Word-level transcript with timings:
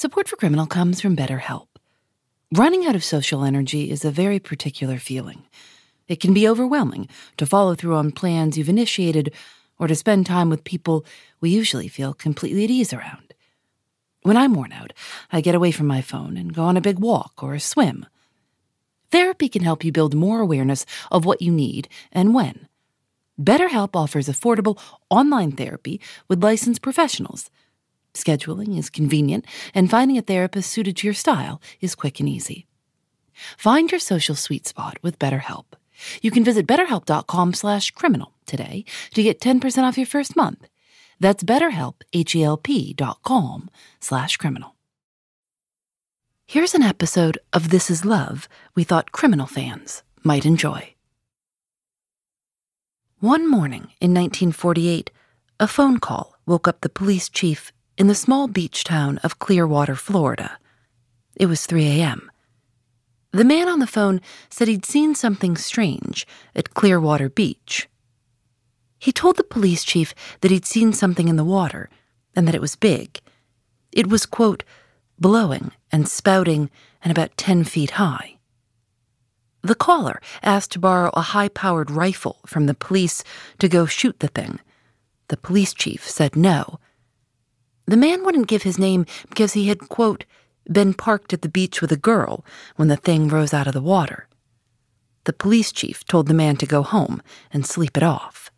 Support 0.00 0.28
for 0.28 0.36
Criminal 0.36 0.64
comes 0.64 0.98
from 0.98 1.14
BetterHelp. 1.14 1.66
Running 2.54 2.86
out 2.86 2.94
of 2.94 3.04
social 3.04 3.44
energy 3.44 3.90
is 3.90 4.02
a 4.02 4.10
very 4.10 4.38
particular 4.38 4.96
feeling. 4.96 5.42
It 6.08 6.20
can 6.20 6.32
be 6.32 6.48
overwhelming 6.48 7.06
to 7.36 7.44
follow 7.44 7.74
through 7.74 7.96
on 7.96 8.10
plans 8.10 8.56
you've 8.56 8.70
initiated 8.70 9.34
or 9.78 9.88
to 9.88 9.94
spend 9.94 10.24
time 10.24 10.48
with 10.48 10.64
people 10.64 11.04
we 11.42 11.50
usually 11.50 11.86
feel 11.86 12.14
completely 12.14 12.64
at 12.64 12.70
ease 12.70 12.94
around. 12.94 13.34
When 14.22 14.38
I'm 14.38 14.54
worn 14.54 14.72
out, 14.72 14.94
I 15.30 15.42
get 15.42 15.54
away 15.54 15.70
from 15.70 15.86
my 15.86 16.00
phone 16.00 16.38
and 16.38 16.54
go 16.54 16.62
on 16.62 16.78
a 16.78 16.80
big 16.80 16.98
walk 16.98 17.42
or 17.42 17.52
a 17.52 17.60
swim. 17.60 18.06
Therapy 19.10 19.50
can 19.50 19.64
help 19.64 19.84
you 19.84 19.92
build 19.92 20.14
more 20.14 20.40
awareness 20.40 20.86
of 21.10 21.26
what 21.26 21.42
you 21.42 21.52
need 21.52 21.90
and 22.10 22.32
when. 22.32 22.68
BetterHelp 23.38 23.90
offers 23.94 24.30
affordable 24.30 24.80
online 25.10 25.52
therapy 25.52 26.00
with 26.26 26.42
licensed 26.42 26.80
professionals. 26.80 27.50
Scheduling 28.14 28.78
is 28.78 28.90
convenient, 28.90 29.46
and 29.74 29.90
finding 29.90 30.18
a 30.18 30.22
therapist 30.22 30.70
suited 30.70 30.96
to 30.96 31.06
your 31.06 31.14
style 31.14 31.60
is 31.80 31.94
quick 31.94 32.20
and 32.20 32.28
easy. 32.28 32.66
Find 33.56 33.90
your 33.90 34.00
social 34.00 34.34
sweet 34.34 34.66
spot 34.66 34.98
with 35.02 35.18
BetterHelp. 35.18 35.66
You 36.22 36.30
can 36.30 36.44
visit 36.44 36.66
betterhelp.com/criminal 36.66 38.32
today 38.46 38.84
to 39.14 39.22
get 39.22 39.40
10% 39.40 39.84
off 39.84 39.98
your 39.98 40.06
first 40.06 40.36
month. 40.36 40.66
That's 41.20 41.44
betterhelp 41.44 41.96
h-e-l-p 42.12 42.94
dot 42.94 43.22
com 43.22 43.68
slash 44.00 44.36
criminal. 44.38 44.76
Here's 46.46 46.74
an 46.74 46.82
episode 46.82 47.38
of 47.52 47.70
This 47.70 47.90
Is 47.90 48.04
Love 48.04 48.48
we 48.74 48.82
thought 48.82 49.12
criminal 49.12 49.46
fans 49.46 50.02
might 50.24 50.44
enjoy. 50.44 50.94
One 53.20 53.48
morning 53.48 53.92
in 54.00 54.14
1948, 54.14 55.10
a 55.60 55.68
phone 55.68 56.00
call 56.00 56.34
woke 56.46 56.66
up 56.66 56.80
the 56.80 56.88
police 56.88 57.28
chief 57.28 57.70
in 58.00 58.06
the 58.06 58.14
small 58.14 58.48
beach 58.48 58.82
town 58.82 59.18
of 59.18 59.38
Clearwater, 59.38 59.94
Florida. 59.94 60.56
It 61.36 61.44
was 61.44 61.66
3 61.66 61.84
a.m. 61.84 62.30
The 63.32 63.44
man 63.44 63.68
on 63.68 63.78
the 63.78 63.86
phone 63.86 64.22
said 64.48 64.68
he'd 64.68 64.86
seen 64.86 65.14
something 65.14 65.54
strange 65.58 66.26
at 66.56 66.72
Clearwater 66.72 67.28
Beach. 67.28 67.90
He 68.98 69.12
told 69.12 69.36
the 69.36 69.44
police 69.44 69.84
chief 69.84 70.14
that 70.40 70.50
he'd 70.50 70.64
seen 70.64 70.94
something 70.94 71.28
in 71.28 71.36
the 71.36 71.44
water 71.44 71.90
and 72.34 72.48
that 72.48 72.54
it 72.54 72.62
was 72.62 72.74
big. 72.74 73.20
It 73.92 74.06
was, 74.06 74.24
quote, 74.24 74.64
blowing 75.18 75.70
and 75.92 76.08
spouting 76.08 76.70
and 77.04 77.10
about 77.10 77.36
10 77.36 77.64
feet 77.64 77.90
high. 77.92 78.38
The 79.60 79.74
caller 79.74 80.22
asked 80.42 80.72
to 80.72 80.78
borrow 80.78 81.10
a 81.12 81.20
high 81.36 81.48
powered 81.48 81.90
rifle 81.90 82.38
from 82.46 82.64
the 82.64 82.72
police 82.72 83.22
to 83.58 83.68
go 83.68 83.84
shoot 83.84 84.20
the 84.20 84.28
thing. 84.28 84.58
The 85.28 85.36
police 85.36 85.74
chief 85.74 86.08
said 86.08 86.34
no. 86.34 86.80
The 87.90 87.96
man 87.96 88.24
wouldn't 88.24 88.46
give 88.46 88.62
his 88.62 88.78
name 88.78 89.04
because 89.30 89.54
he 89.54 89.66
had, 89.66 89.88
quote, 89.88 90.24
been 90.70 90.94
parked 90.94 91.32
at 91.32 91.42
the 91.42 91.48
beach 91.48 91.80
with 91.80 91.90
a 91.90 91.96
girl 91.96 92.44
when 92.76 92.86
the 92.86 92.96
thing 92.96 93.26
rose 93.26 93.52
out 93.52 93.66
of 93.66 93.72
the 93.72 93.82
water. 93.82 94.28
The 95.24 95.32
police 95.32 95.72
chief 95.72 96.04
told 96.04 96.28
the 96.28 96.34
man 96.34 96.54
to 96.58 96.66
go 96.66 96.84
home 96.84 97.20
and 97.52 97.66
sleep 97.66 97.96
it 97.96 98.04
off. 98.04 98.52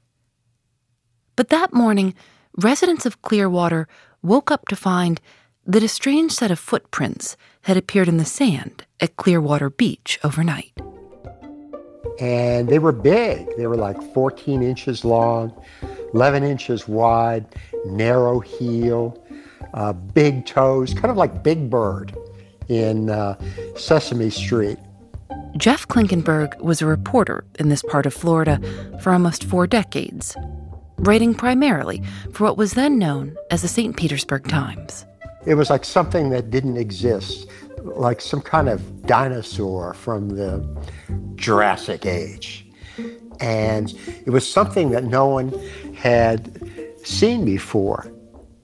But 1.34 1.48
that 1.48 1.72
morning, 1.72 2.12
residents 2.58 3.06
of 3.06 3.22
Clearwater 3.22 3.88
woke 4.20 4.50
up 4.50 4.69
to 4.69 4.77
find 4.77 5.19
that 5.64 5.83
a 5.83 5.88
strange 5.88 6.33
set 6.33 6.50
of 6.50 6.58
footprints 6.58 7.38
had 7.62 7.78
appeared 7.78 8.08
in 8.08 8.19
the 8.19 8.27
sand 8.27 8.84
at 9.00 9.16
Clearwater 9.16 9.70
Beach 9.70 10.20
overnight. 10.22 10.78
And 12.20 12.69
they 12.69 12.78
were 12.78 12.92
big. 12.92 13.48
They 13.56 13.66
were 13.66 13.77
like 13.77 13.97
14 14.12 14.62
inches 14.62 15.06
long, 15.06 15.55
11 16.12 16.44
inches 16.44 16.86
wide, 16.86 17.47
narrow 17.86 18.41
heel, 18.41 19.22
uh, 19.75 19.92
big 19.92 20.47
toes, 20.47 20.95
kind 20.95 21.11
of 21.11 21.17
like 21.17 21.42
Big 21.42 21.70
Bird 21.70 22.17
in 22.69 23.11
uh, 23.11 23.39
Sesame 23.77 24.31
Street. 24.31 24.78
Jeff 25.56 25.87
Klinkenberg 25.89 26.59
was 26.61 26.81
a 26.81 26.87
reporter 26.87 27.45
in 27.59 27.69
this 27.69 27.83
part 27.83 28.06
of 28.06 28.15
Florida 28.15 28.61
for 29.03 29.12
almost 29.12 29.44
four 29.44 29.66
decades, 29.66 30.37
writing 30.99 31.34
primarily 31.34 32.03
for 32.32 32.44
what 32.44 32.56
was 32.56 32.72
then 32.72 32.99
known 32.99 33.37
as 33.50 33.62
the 33.62 33.69
St. 33.69 33.97
Petersburg 33.97 34.49
Times. 34.49 35.05
It 35.44 35.55
was 35.55 35.69
like 35.69 35.84
something 35.84 36.31
that 36.31 36.50
didn't 36.50 36.77
exist, 36.77 37.49
like 37.82 38.21
some 38.21 38.41
kind 38.41 38.69
of 38.69 39.06
dinosaur 39.06 39.93
from 39.93 40.31
the 40.31 40.65
Jurassic 41.34 42.06
Age. 42.06 42.66
And 43.41 43.93
it 44.25 44.31
was 44.31 44.50
something 44.50 44.91
that 44.91 45.05
no 45.05 45.27
one 45.27 45.53
had 45.94 46.61
seen 47.05 47.44
before. 47.44 48.11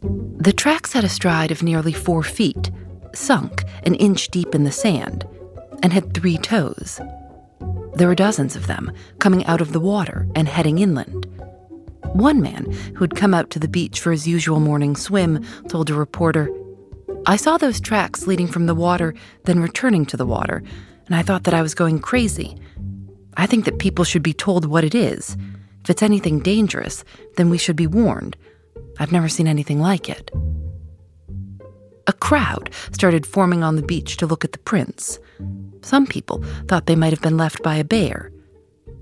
The 0.02 0.52
tracks 0.56 0.92
had 0.92 1.04
a 1.04 1.08
stride 1.08 1.50
of 1.50 1.62
nearly 1.62 1.92
four 1.92 2.22
feet, 2.22 2.70
sunk 3.14 3.64
an 3.84 3.94
inch 3.94 4.28
deep 4.28 4.54
in 4.54 4.64
the 4.64 4.72
sand, 4.72 5.26
and 5.82 5.92
had 5.92 6.14
three 6.14 6.38
toes. 6.38 7.00
There 7.94 8.08
were 8.08 8.14
dozens 8.14 8.54
of 8.54 8.68
them 8.68 8.92
coming 9.18 9.44
out 9.46 9.60
of 9.60 9.72
the 9.72 9.80
water 9.80 10.28
and 10.34 10.48
heading 10.48 10.78
inland. 10.78 11.26
One 12.12 12.40
man 12.40 12.70
who 12.94 13.00
had 13.00 13.16
come 13.16 13.34
out 13.34 13.50
to 13.50 13.58
the 13.58 13.68
beach 13.68 14.00
for 14.00 14.12
his 14.12 14.26
usual 14.26 14.60
morning 14.60 14.94
swim 14.94 15.44
told 15.68 15.90
a 15.90 15.94
reporter, 15.94 16.48
I 17.26 17.36
saw 17.36 17.58
those 17.58 17.80
tracks 17.80 18.26
leading 18.26 18.46
from 18.46 18.66
the 18.66 18.74
water, 18.74 19.14
then 19.44 19.60
returning 19.60 20.06
to 20.06 20.16
the 20.16 20.26
water, 20.26 20.62
and 21.06 21.16
I 21.16 21.22
thought 21.22 21.44
that 21.44 21.54
I 21.54 21.62
was 21.62 21.74
going 21.74 21.98
crazy. 21.98 22.56
I 23.36 23.46
think 23.46 23.64
that 23.64 23.78
people 23.78 24.04
should 24.04 24.22
be 24.22 24.32
told 24.32 24.64
what 24.64 24.84
it 24.84 24.94
is. 24.94 25.36
If 25.82 25.90
it's 25.90 26.02
anything 26.02 26.40
dangerous, 26.40 27.04
then 27.36 27.50
we 27.50 27.58
should 27.58 27.76
be 27.76 27.86
warned. 27.86 28.36
I've 28.98 29.12
never 29.12 29.28
seen 29.28 29.46
anything 29.46 29.80
like 29.80 30.08
it. 30.08 30.30
A 32.06 32.12
crowd 32.12 32.70
started 32.92 33.26
forming 33.26 33.62
on 33.62 33.76
the 33.76 33.82
beach 33.82 34.16
to 34.16 34.26
look 34.26 34.44
at 34.44 34.52
the 34.52 34.58
prints. 34.58 35.18
Some 35.82 36.06
people 36.06 36.42
thought 36.66 36.86
they 36.86 36.96
might 36.96 37.12
have 37.12 37.22
been 37.22 37.36
left 37.36 37.62
by 37.62 37.76
a 37.76 37.84
bear. 37.84 38.32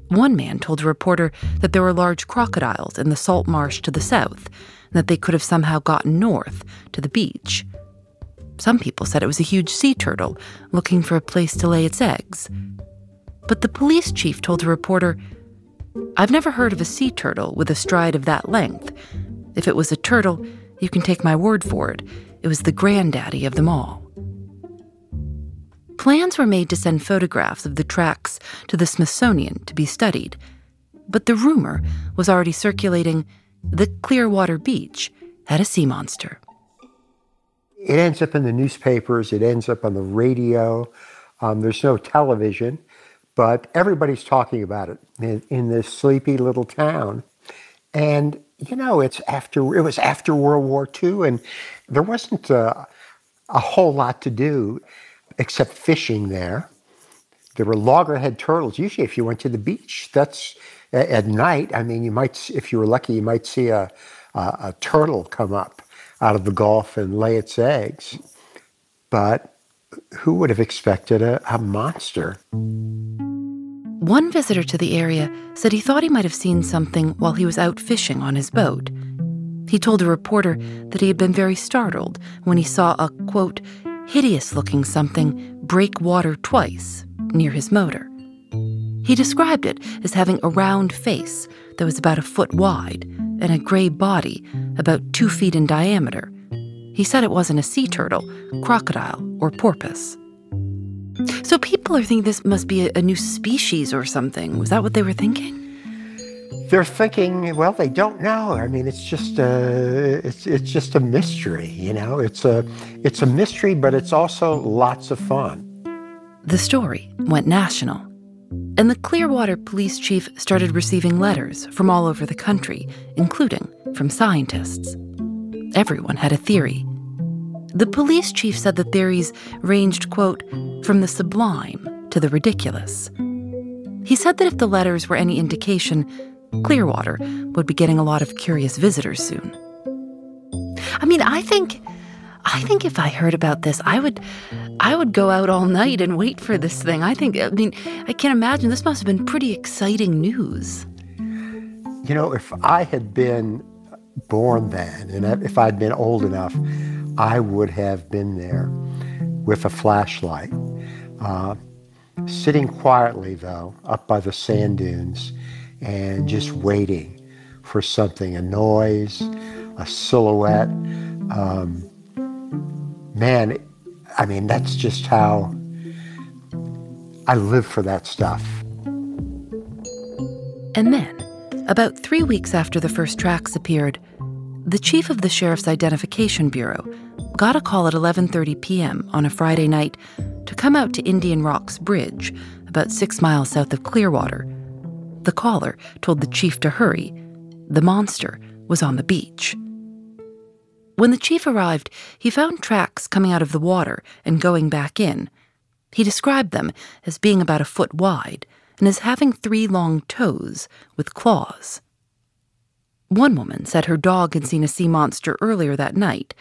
One 0.09 0.37
man 0.37 0.59
told 0.59 0.81
a 0.81 0.87
reporter 0.87 1.33
that 1.61 1.73
there 1.73 1.83
were 1.83 1.93
large 1.93 2.27
crocodiles 2.27 2.99
in 2.99 3.11
the 3.11 3.17
salt 3.17 3.47
marsh 3.47 3.81
to 3.83 3.91
the 3.91 4.01
south, 4.01 4.47
and 4.47 4.93
that 4.93 5.07
they 5.07 5.17
could 5.17 5.35
have 5.35 5.43
somehow 5.43 5.81
gotten 5.81 6.19
north 6.19 6.65
to 6.93 7.01
the 7.01 7.09
beach. 7.09 7.65
Some 8.59 8.79
people 8.79 9.07
said 9.07 9.23
it 9.23 9.27
was 9.27 9.41
a 9.41 9.45
huge 9.45 9.69
sea 9.69 9.95
turtle 9.95 10.37
looking 10.73 11.03
for 11.03 11.17
a 11.17 11.21
place 11.21 11.57
to 11.57 11.69
lay 11.69 11.85
its 11.85 12.01
eggs. 12.01 12.49
But 13.49 13.61
the 13.61 13.69
police 13.69 14.13
chief 14.13 14.41
told 14.41 14.63
a 14.63 14.69
reporter, 14.69 15.17
I've 16.17 16.31
never 16.31 16.51
heard 16.51 16.73
of 16.73 16.81
a 16.81 16.85
sea 16.85 17.11
turtle 17.11 17.55
with 17.57 17.71
a 17.71 17.75
stride 17.75 18.15
of 18.15 18.25
that 18.25 18.49
length. 18.49 18.93
If 19.57 19.67
it 19.67 19.75
was 19.75 19.91
a 19.91 19.97
turtle, 19.97 20.47
you 20.81 20.89
can 20.89 21.03
take 21.03 21.25
my 21.25 21.35
word 21.35 21.65
for 21.65 21.91
it. 21.91 22.03
It 22.43 22.49
was 22.49 22.61
the 22.61 22.73
granddaddy 22.73 23.47
of 23.47 23.55
them 23.55 23.69
all. 23.69 24.03
Plans 25.99 26.39
were 26.39 26.47
made 26.47 26.69
to 26.71 26.77
send 26.77 27.03
photographs 27.03 27.67
of 27.67 27.77
the 27.77 27.83
tracks 27.83 28.39
to 28.69 28.77
the 28.77 28.87
Smithsonian 28.87 29.65
to 29.65 29.75
be 29.75 29.87
studied, 29.87 30.37
but 31.09 31.27
the 31.27 31.35
rumor 31.35 31.83
was 32.17 32.29
already 32.29 32.53
circulating 32.53 33.25
that 33.65 34.03
Clearwater 34.03 34.59
Beach 34.59 35.11
had 35.47 35.61
a 35.61 35.65
sea 35.65 35.87
monster. 35.87 36.39
It 37.79 37.99
ends 37.99 38.21
up 38.21 38.35
in 38.35 38.43
the 38.43 38.53
newspapers, 38.53 39.33
it 39.33 39.43
ends 39.43 39.69
up 39.69 39.85
on 39.85 39.95
the 39.95 40.03
radio. 40.03 40.91
Um, 41.41 41.63
there's 41.63 41.83
no 41.83 41.97
television, 41.97 42.79
but 43.35 43.69
everybody's 43.75 44.25
talking 44.25 44.63
about 44.63 44.89
it 44.91 44.99
in, 45.21 45.43
in 45.49 45.69
this 45.71 45.89
sleepy 45.89 46.37
little 46.37 46.65
town. 46.65 47.23
And 47.95 48.43
you 48.59 48.77
know, 48.77 49.01
it's 49.01 49.21
after 49.29 49.75
it 49.75 49.83
was 49.83 49.99
after 49.99 50.35
World 50.35 50.65
War 50.65 50.89
II, 51.03 51.29
and 51.29 51.41
there 51.89 52.03
wasn't 52.03 52.51
a, 52.51 52.87
a 53.49 53.59
whole 53.59 53.93
lot 53.93 54.23
to 54.23 54.31
do 54.31 54.81
except 55.39 55.73
fishing 55.73 56.29
there. 56.29 56.71
There 57.57 57.67
were 57.67 57.77
loggerhead 57.77 58.39
turtles. 58.39 58.79
Usually, 58.79 59.05
if 59.05 59.17
you 59.17 59.25
went 59.25 59.41
to 59.41 59.49
the 59.49 59.59
beach, 59.59 60.11
that's 60.13 60.57
at 60.93 61.27
night. 61.27 61.75
I 61.75 61.83
mean, 61.83 62.05
you 62.05 62.11
might, 62.11 62.51
if 62.51 62.73
you 62.73 62.79
were 62.79 62.87
lucky, 62.87 63.15
you 63.15 63.23
might 63.23 63.47
see 63.47 63.69
a, 63.69 63.91
a, 64.35 64.41
a 64.41 64.75
turtle 64.81 65.25
come 65.25 65.53
up 65.53 65.83
out 66.21 66.37
of 66.37 66.45
the 66.45 66.53
Gulf 66.53 66.97
and 66.97 67.19
lay 67.19 67.37
its 67.37 67.59
eggs. 67.59 68.19
But 69.11 69.57
who 70.19 70.35
would 70.35 70.51
have 70.51 70.61
expected 70.61 71.23
a, 71.23 71.41
a 71.53 71.59
monster? 71.59 72.39
One 74.07 74.31
visitor 74.31 74.63
to 74.63 74.79
the 74.79 74.97
area 74.97 75.29
said 75.55 75.73
he 75.73 75.81
thought 75.81 76.05
he 76.05 76.09
might 76.09 76.25
have 76.25 76.33
seen 76.33 76.63
something 76.63 77.09
while 77.19 77.33
he 77.33 77.45
was 77.45 77.59
out 77.59 77.81
fishing 77.81 78.23
on 78.23 78.37
his 78.37 78.51
boat. 78.51 78.89
He 79.69 79.81
told 79.81 80.01
a 80.01 80.07
reporter 80.07 80.57
that 80.91 81.01
he 81.01 81.09
had 81.09 81.17
been 81.17 81.33
very 81.33 81.57
startled 81.57 82.21
when 82.45 82.57
he 82.57 82.63
saw 82.63 82.95
a, 83.01 83.09
quote, 83.27 83.61
hideous 84.07 84.55
looking 84.55 84.85
something 84.85 85.59
break 85.63 86.01
water 86.01 86.37
twice 86.37 87.05
near 87.33 87.51
his 87.51 87.73
motor. 87.73 88.09
He 89.05 89.17
described 89.17 89.67
it 89.67 89.85
as 90.05 90.15
having 90.15 90.39
a 90.45 90.51
round 90.51 90.93
face 90.93 91.49
that 91.79 91.85
was 91.85 91.99
about 91.99 92.19
a 92.19 92.23
foot 92.23 92.55
wide 92.55 93.07
and 93.41 93.51
a 93.51 93.59
gray 93.59 93.89
body 93.89 94.45
about 94.79 95.03
two 95.15 95.29
feet 95.29 95.57
in 95.57 95.67
diameter. 95.67 96.33
He 96.95 97.03
said 97.03 97.25
it 97.25 97.33
wasn't 97.33 97.59
a 97.59 97.65
sea 97.65 97.89
turtle, 97.89 98.23
crocodile, 98.63 99.21
or 99.41 99.51
porpoise. 99.51 100.17
So 101.43 101.59
people 101.59 101.97
are 101.97 102.03
thinking 102.03 102.23
this 102.25 102.45
must 102.45 102.67
be 102.67 102.89
a, 102.89 102.93
a 102.97 103.03
new 103.03 103.17
species 103.17 103.95
or 103.95 104.05
something. 104.05 104.59
Was 104.59 104.71
that 104.71 104.83
what 104.83 104.95
they 104.95 105.03
were 105.03 105.13
thinking? 105.13 105.67
they're 106.69 106.85
thinking, 106.85 107.55
well, 107.55 107.73
they 107.73 107.89
don't 107.89 108.21
know. 108.21 108.53
I 108.53 108.67
mean, 108.67 108.89
it's 108.89 109.05
just 109.05 109.39
a, 109.39 110.21
it's 110.25 110.47
it's 110.47 110.71
just 110.71 110.95
a 110.95 111.01
mystery, 111.01 111.69
you 111.69 111.93
know. 111.93 112.19
It's 112.19 112.45
a 112.45 112.65
it's 113.05 113.23
a 113.23 113.27
mystery, 113.27 113.75
but 113.75 113.95
it's 113.95 114.13
also 114.13 114.57
lots 114.57 115.11
of 115.11 115.19
fun. 115.19 115.63
The 116.45 116.59
story 116.59 117.11
went 117.19 117.47
national, 117.47 117.99
and 118.79 118.91
the 118.91 118.97
Clearwater 118.97 119.57
police 119.57 119.99
chief 119.99 120.29
started 120.37 120.73
receiving 120.73 121.21
letters 121.21 121.67
from 121.67 121.89
all 121.89 122.07
over 122.07 122.27
the 122.27 122.35
country, 122.35 122.89
including 123.17 123.69
from 123.95 124.11
scientists. 124.11 124.97
Everyone 125.75 126.17
had 126.17 126.33
a 126.33 126.37
theory. 126.37 126.85
The 127.77 127.87
police 127.87 128.33
chief 128.33 128.59
said 128.59 128.77
the 128.77 128.85
theories 128.85 129.35
ranged, 129.61 130.09
quote, 130.09 130.43
from 130.83 131.03
the 131.03 131.07
sublime 131.09 131.87
to 132.09 132.19
the 132.19 132.31
ridiculous. 132.31 133.11
He 134.03 134.17
said 134.17 134.39
that 134.39 134.47
if 134.47 134.57
the 134.57 134.67
letters 134.67 135.11
were 135.11 135.17
any 135.17 135.39
indication, 135.39 136.09
Clearwater 136.65 137.19
would 137.55 137.67
be 137.67 137.75
getting 137.75 137.99
a 137.99 138.03
lot 138.03 138.23
of 138.23 138.37
curious 138.37 138.79
visitors 138.79 139.23
soon. 139.23 139.55
I 141.03 141.05
mean, 141.05 141.21
I 141.21 141.43
think 141.43 141.83
I 142.47 142.63
think 142.63 142.87
if 142.87 142.99
I 142.99 143.09
heard 143.09 143.35
about 143.35 143.61
this, 143.61 143.83
I 143.85 144.01
would 144.01 144.21
I 144.81 144.97
would 144.97 145.13
go 145.13 145.29
out 145.29 145.51
all 145.51 145.67
night 145.67 146.01
and 146.01 146.17
wait 146.17 146.41
for 146.41 146.57
this 146.57 146.83
thing. 146.83 147.03
I 147.03 147.13
think 147.13 147.37
I 147.39 147.51
mean, 147.51 147.75
I 148.09 148.15
can't 148.15 148.33
imagine 148.33 148.71
this 148.71 148.87
must 148.87 149.01
have 149.01 149.07
been 149.07 149.27
pretty 149.27 149.53
exciting 149.53 150.19
news. 150.19 150.87
You 152.09 152.15
know, 152.15 152.33
if 152.33 152.55
I 152.63 152.85
had 152.85 153.13
been 153.13 153.63
born 154.29 154.71
then 154.71 155.11
and 155.11 155.45
if 155.45 155.59
I'd 155.59 155.79
been 155.79 155.93
old 155.93 156.25
enough, 156.25 156.55
I 157.19 157.41
would 157.41 157.71
have 157.71 158.11
been 158.11 158.39
there 158.39 158.69
with 159.45 159.65
a 159.65 159.71
flashlight. 159.71 160.53
Uh, 161.21 161.55
sitting 162.27 162.69
quietly, 162.69 163.35
though, 163.35 163.75
up 163.85 164.07
by 164.07 164.21
the 164.21 164.33
sand 164.33 164.79
dunes 164.79 165.33
and 165.81 166.29
just 166.29 166.53
waiting 166.53 167.21
for 167.63 167.83
something 167.83 168.37
a 168.37 168.43
noise, 168.43 169.23
a 169.79 169.87
silhouette. 169.87 170.69
Um, 170.69 171.91
man, 173.15 173.57
I 174.19 174.27
mean, 174.27 174.47
that's 174.47 174.77
just 174.77 175.07
how 175.07 175.55
I 177.27 177.35
live 177.35 177.67
for 177.67 177.83
that 177.83 178.07
stuff. 178.07 178.43
And 180.75 180.93
then, 180.93 181.65
about 181.69 181.99
three 181.99 182.23
weeks 182.23 182.55
after 182.55 182.79
the 182.79 182.89
first 182.89 183.19
tracks 183.19 183.57
appeared, 183.57 183.99
the 184.67 184.79
chief 184.79 185.11
of 185.11 185.21
the 185.23 185.29
sheriff's 185.29 185.69
identification 185.69 186.49
bureau 186.49 186.85
got 187.37 187.57
a 187.57 187.61
call 187.61 187.87
at 187.87 187.95
11:30 187.95 188.61
p.m. 188.61 189.09
on 189.13 189.27
a 189.27 189.31
Friday 189.31 189.69
night 189.69 189.97
to 190.47 190.55
come 190.55 190.75
out 190.75 190.93
to 190.95 191.03
Indian 191.03 191.43
Rocks 191.43 191.79
Bridge, 191.79 192.35
about 192.67 192.91
6 192.91 193.21
miles 193.21 193.51
south 193.51 193.73
of 193.73 193.83
Clearwater, 193.83 194.47
the 195.27 195.33
caller 195.33 195.77
told 196.03 196.21
the 196.21 196.29
chief 196.29 196.61
to 196.61 196.71
hurry. 196.71 197.13
The 197.69 197.83
monster 197.83 198.39
was 198.69 198.83
on 198.83 198.97
the 198.97 199.03
beach. 199.03 199.57
When 200.95 201.11
the 201.11 201.19
chief 201.19 201.47
arrived, 201.47 201.91
he 202.19 202.31
found 202.31 202.63
tracks 202.63 203.07
coming 203.07 203.33
out 203.33 203.43
of 203.43 203.53
the 203.53 203.59
water 203.59 204.03
and 204.25 204.41
going 204.41 204.71
back 204.71 204.99
in. 204.99 205.29
He 205.93 206.05
described 206.05 206.53
them 206.53 206.73
as 207.05 207.19
being 207.19 207.43
about 207.43 207.61
a 207.61 207.65
foot 207.67 207.93
wide 207.93 208.47
and 208.79 208.87
as 208.87 209.01
having 209.01 209.33
three 209.33 209.67
long 209.67 210.03
toes 210.03 210.69
with 210.97 211.13
claws. 211.13 211.83
One 213.09 213.35
woman 213.35 213.67
said 213.67 213.87
her 213.87 213.97
dog 213.97 214.35
had 214.35 214.47
seen 214.47 214.65
a 214.65 214.69
sea 214.69 214.89
monster 214.89 215.37
earlier 215.41 215.77
that 215.77 215.97
night. 215.97 216.35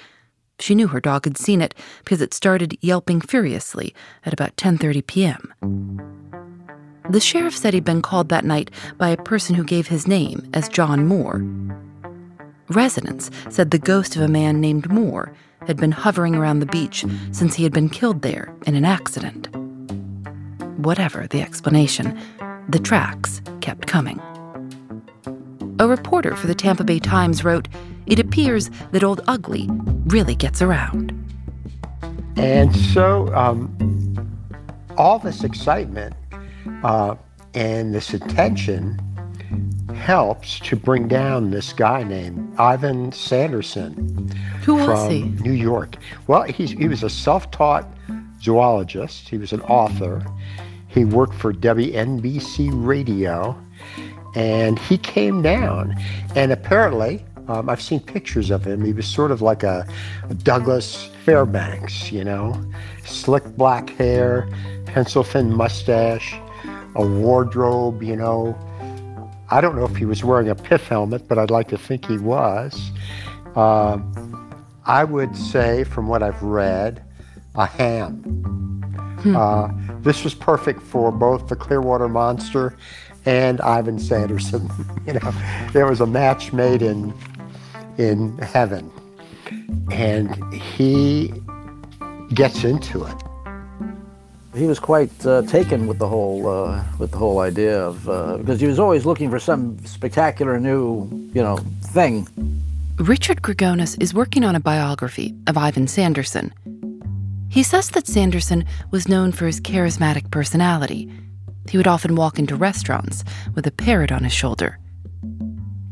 She 0.59 0.75
knew 0.75 0.87
her 0.87 1.01
dog 1.01 1.25
had 1.25 1.37
seen 1.37 1.61
it 1.61 1.75
because 2.03 2.21
it 2.21 2.33
started 2.33 2.77
yelping 2.81 3.21
furiously 3.21 3.93
at 4.25 4.33
about 4.33 4.55
10:30 4.55 5.05
p.m. 5.07 5.53
The 7.09 7.19
sheriff 7.19 7.55
said 7.55 7.73
he'd 7.73 7.83
been 7.83 8.01
called 8.01 8.29
that 8.29 8.45
night 8.45 8.71
by 8.97 9.09
a 9.09 9.17
person 9.17 9.55
who 9.55 9.63
gave 9.63 9.87
his 9.87 10.07
name 10.07 10.49
as 10.53 10.69
John 10.69 11.05
Moore. 11.05 11.45
Residents 12.69 13.29
said 13.49 13.69
the 13.69 13.77
ghost 13.77 14.15
of 14.15 14.23
a 14.23 14.27
man 14.27 14.59
named 14.59 14.89
Moore 14.89 15.33
had 15.67 15.77
been 15.77 15.91
hovering 15.91 16.35
around 16.35 16.59
the 16.59 16.65
beach 16.65 17.05
since 17.31 17.55
he 17.55 17.63
had 17.63 17.73
been 17.73 17.89
killed 17.89 18.21
there 18.21 18.55
in 18.65 18.75
an 18.75 18.85
accident. 18.85 19.49
Whatever 20.79 21.27
the 21.27 21.41
explanation, 21.41 22.17
the 22.69 22.79
tracks 22.79 23.41
kept 23.61 23.87
coming. 23.87 24.19
A 25.79 25.87
reporter 25.87 26.35
for 26.35 26.47
the 26.47 26.55
Tampa 26.55 26.83
Bay 26.83 26.99
Times 26.99 27.43
wrote, 27.43 27.67
It 28.07 28.19
appears 28.19 28.69
that 28.91 29.03
Old 29.03 29.21
Ugly 29.27 29.67
really 30.05 30.35
gets 30.35 30.61
around. 30.61 31.11
And 32.37 32.75
so, 32.75 33.33
um, 33.33 33.75
all 34.97 35.19
this 35.19 35.43
excitement 35.43 36.15
uh, 36.83 37.15
and 37.53 37.93
this 37.93 38.13
attention 38.13 38.99
helps 39.95 40.59
to 40.59 40.75
bring 40.75 41.07
down 41.07 41.51
this 41.51 41.73
guy 41.73 42.03
named 42.03 42.53
Ivan 42.59 43.11
Sanderson 43.11 44.29
Who 44.63 44.75
was 44.75 44.85
from 44.85 45.09
he? 45.09 45.21
New 45.41 45.53
York. 45.53 45.95
Well, 46.27 46.43
he's, 46.43 46.71
he 46.71 46.87
was 46.87 47.03
a 47.03 47.09
self 47.09 47.49
taught 47.51 47.87
zoologist, 48.41 49.29
he 49.29 49.37
was 49.37 49.53
an 49.53 49.61
author. 49.61 50.23
He 50.87 51.03
worked 51.03 51.33
for 51.33 51.51
WNBC 51.53 52.69
Radio, 52.71 53.59
and 54.35 54.79
he 54.79 54.97
came 54.97 55.41
down. 55.41 55.95
And 56.35 56.51
apparently, 56.51 57.25
um, 57.47 57.69
I've 57.69 57.81
seen 57.81 57.99
pictures 57.99 58.49
of 58.51 58.65
him. 58.65 58.83
He 58.83 58.93
was 58.93 59.07
sort 59.07 59.31
of 59.31 59.41
like 59.41 59.63
a, 59.63 59.87
Douglas 60.43 61.09
Fairbanks, 61.23 62.11
you 62.11 62.23
know, 62.23 62.59
slick 63.05 63.43
black 63.55 63.89
hair, 63.91 64.47
pencil 64.85 65.23
thin 65.23 65.53
mustache, 65.53 66.35
a 66.95 67.05
wardrobe, 67.05 68.01
you 68.01 68.15
know. 68.15 68.57
I 69.49 69.61
don't 69.61 69.75
know 69.75 69.85
if 69.85 69.95
he 69.95 70.05
was 70.05 70.23
wearing 70.23 70.49
a 70.49 70.55
pith 70.55 70.87
helmet, 70.87 71.27
but 71.27 71.37
I'd 71.37 71.51
like 71.51 71.67
to 71.69 71.77
think 71.77 72.05
he 72.05 72.17
was. 72.17 72.91
Uh, 73.55 73.99
I 74.85 75.03
would 75.03 75.35
say, 75.35 75.83
from 75.83 76.07
what 76.07 76.23
I've 76.23 76.41
read, 76.41 77.03
a 77.55 77.65
ham. 77.65 78.13
Hmm. 79.21 79.35
Uh, 79.35 79.67
this 80.01 80.23
was 80.23 80.33
perfect 80.35 80.81
for 80.81 81.11
both 81.11 81.47
the 81.47 81.55
Clearwater 81.55 82.07
Monster 82.07 82.75
and 83.25 83.59
Ivan 83.61 83.99
Sanderson. 83.99 84.69
you 85.07 85.13
know, 85.13 85.33
there 85.73 85.87
was 85.87 86.01
a 86.01 86.05
match 86.05 86.53
made 86.53 86.81
in 86.81 87.13
in 87.97 88.37
heaven, 88.39 88.91
and 89.91 90.53
he 90.53 91.33
gets 92.33 92.63
into 92.63 93.03
it 93.05 93.23
he 94.55 94.67
was 94.67 94.79
quite 94.79 95.25
uh, 95.25 95.41
taken 95.43 95.87
with 95.87 95.99
the 95.99 96.07
whole 96.07 96.47
uh, 96.47 96.83
with 96.97 97.11
the 97.11 97.17
whole 97.17 97.39
idea 97.39 97.79
of 97.81 98.09
uh, 98.09 98.37
because 98.37 98.59
he 98.59 98.67
was 98.67 98.79
always 98.79 99.05
looking 99.05 99.29
for 99.29 99.39
some 99.39 99.77
spectacular 99.85 100.59
new 100.59 101.07
you 101.33 101.41
know 101.41 101.57
thing. 101.81 102.27
Richard 102.97 103.41
Grigonis 103.41 104.01
is 104.01 104.13
working 104.13 104.45
on 104.45 104.55
a 104.55 104.59
biography 104.59 105.35
of 105.47 105.57
Ivan 105.57 105.87
Sanderson. 105.87 106.53
He 107.49 107.63
says 107.63 107.89
that 107.89 108.07
Sanderson 108.07 108.65
was 108.91 109.07
known 109.07 109.31
for 109.31 109.45
his 109.45 109.59
charismatic 109.59 110.31
personality. 110.31 111.11
He 111.69 111.77
would 111.77 111.87
often 111.87 112.15
walk 112.15 112.39
into 112.39 112.55
restaurants 112.55 113.23
with 113.53 113.67
a 113.67 113.71
parrot 113.71 114.11
on 114.11 114.23
his 114.23 114.33
shoulder. 114.33 114.79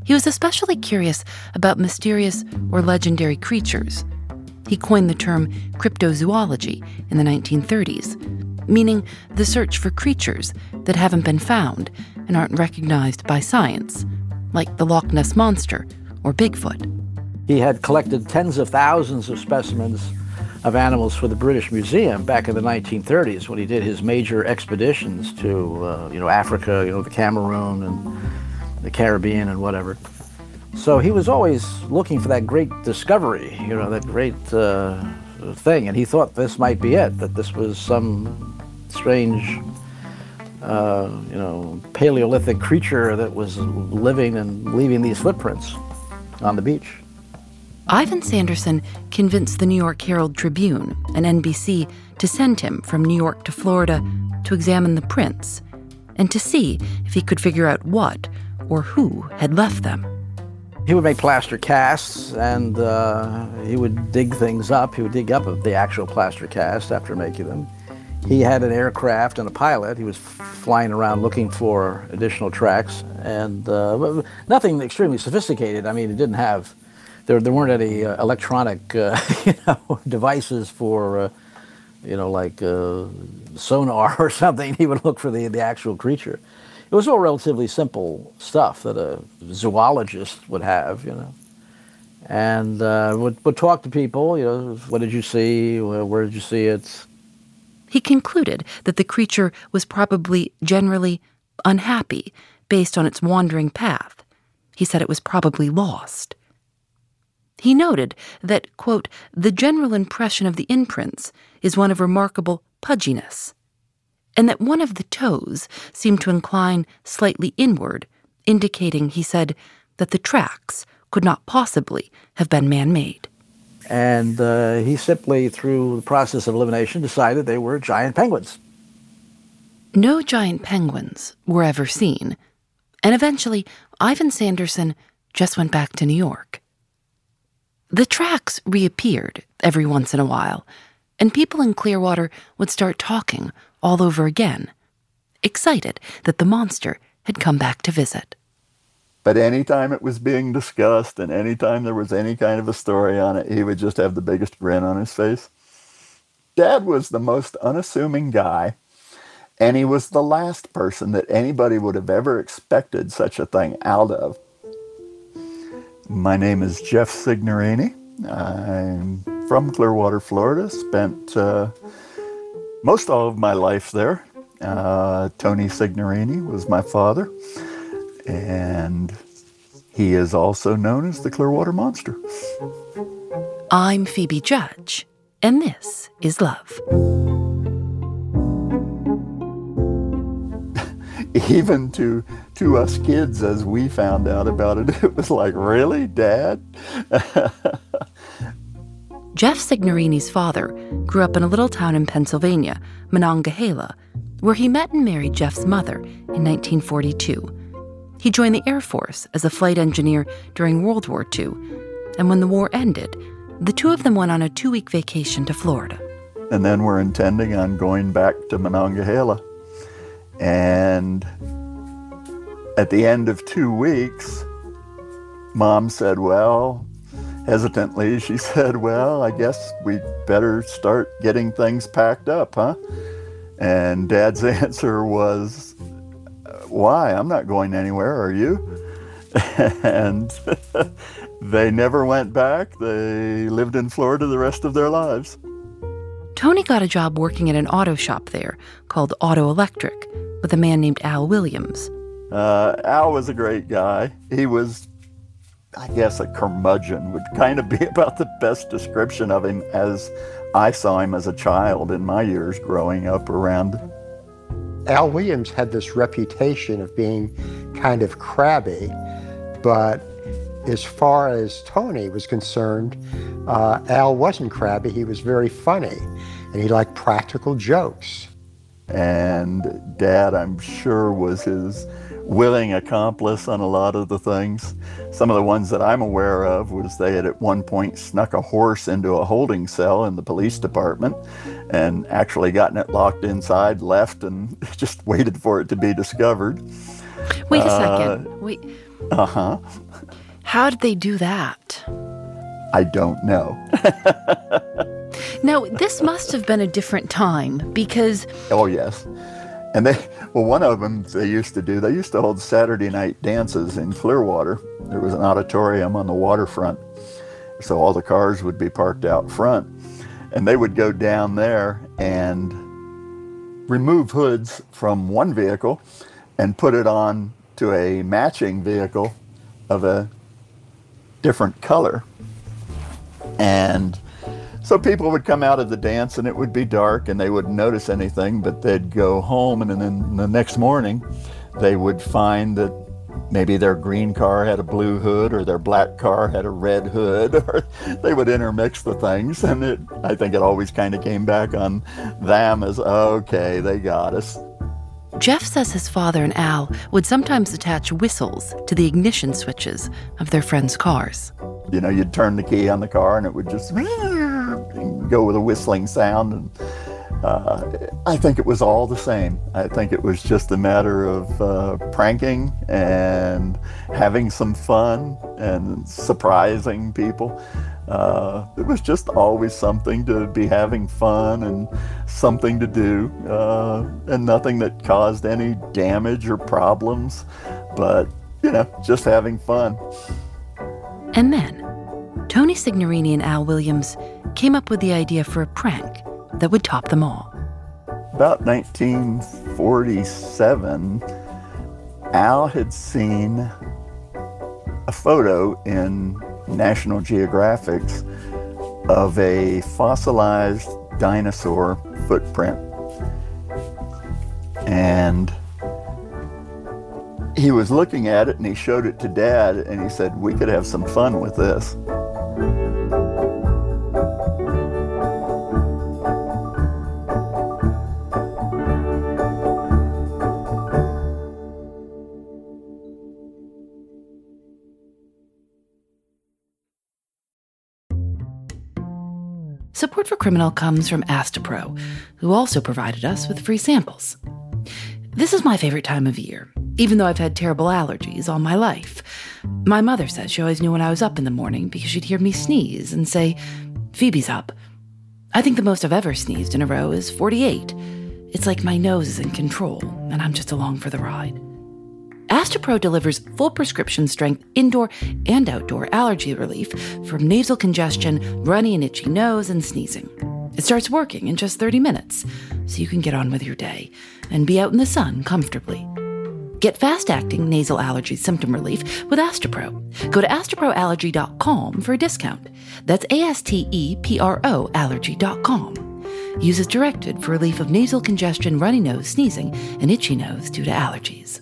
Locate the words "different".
306.67-307.09, 331.23-331.59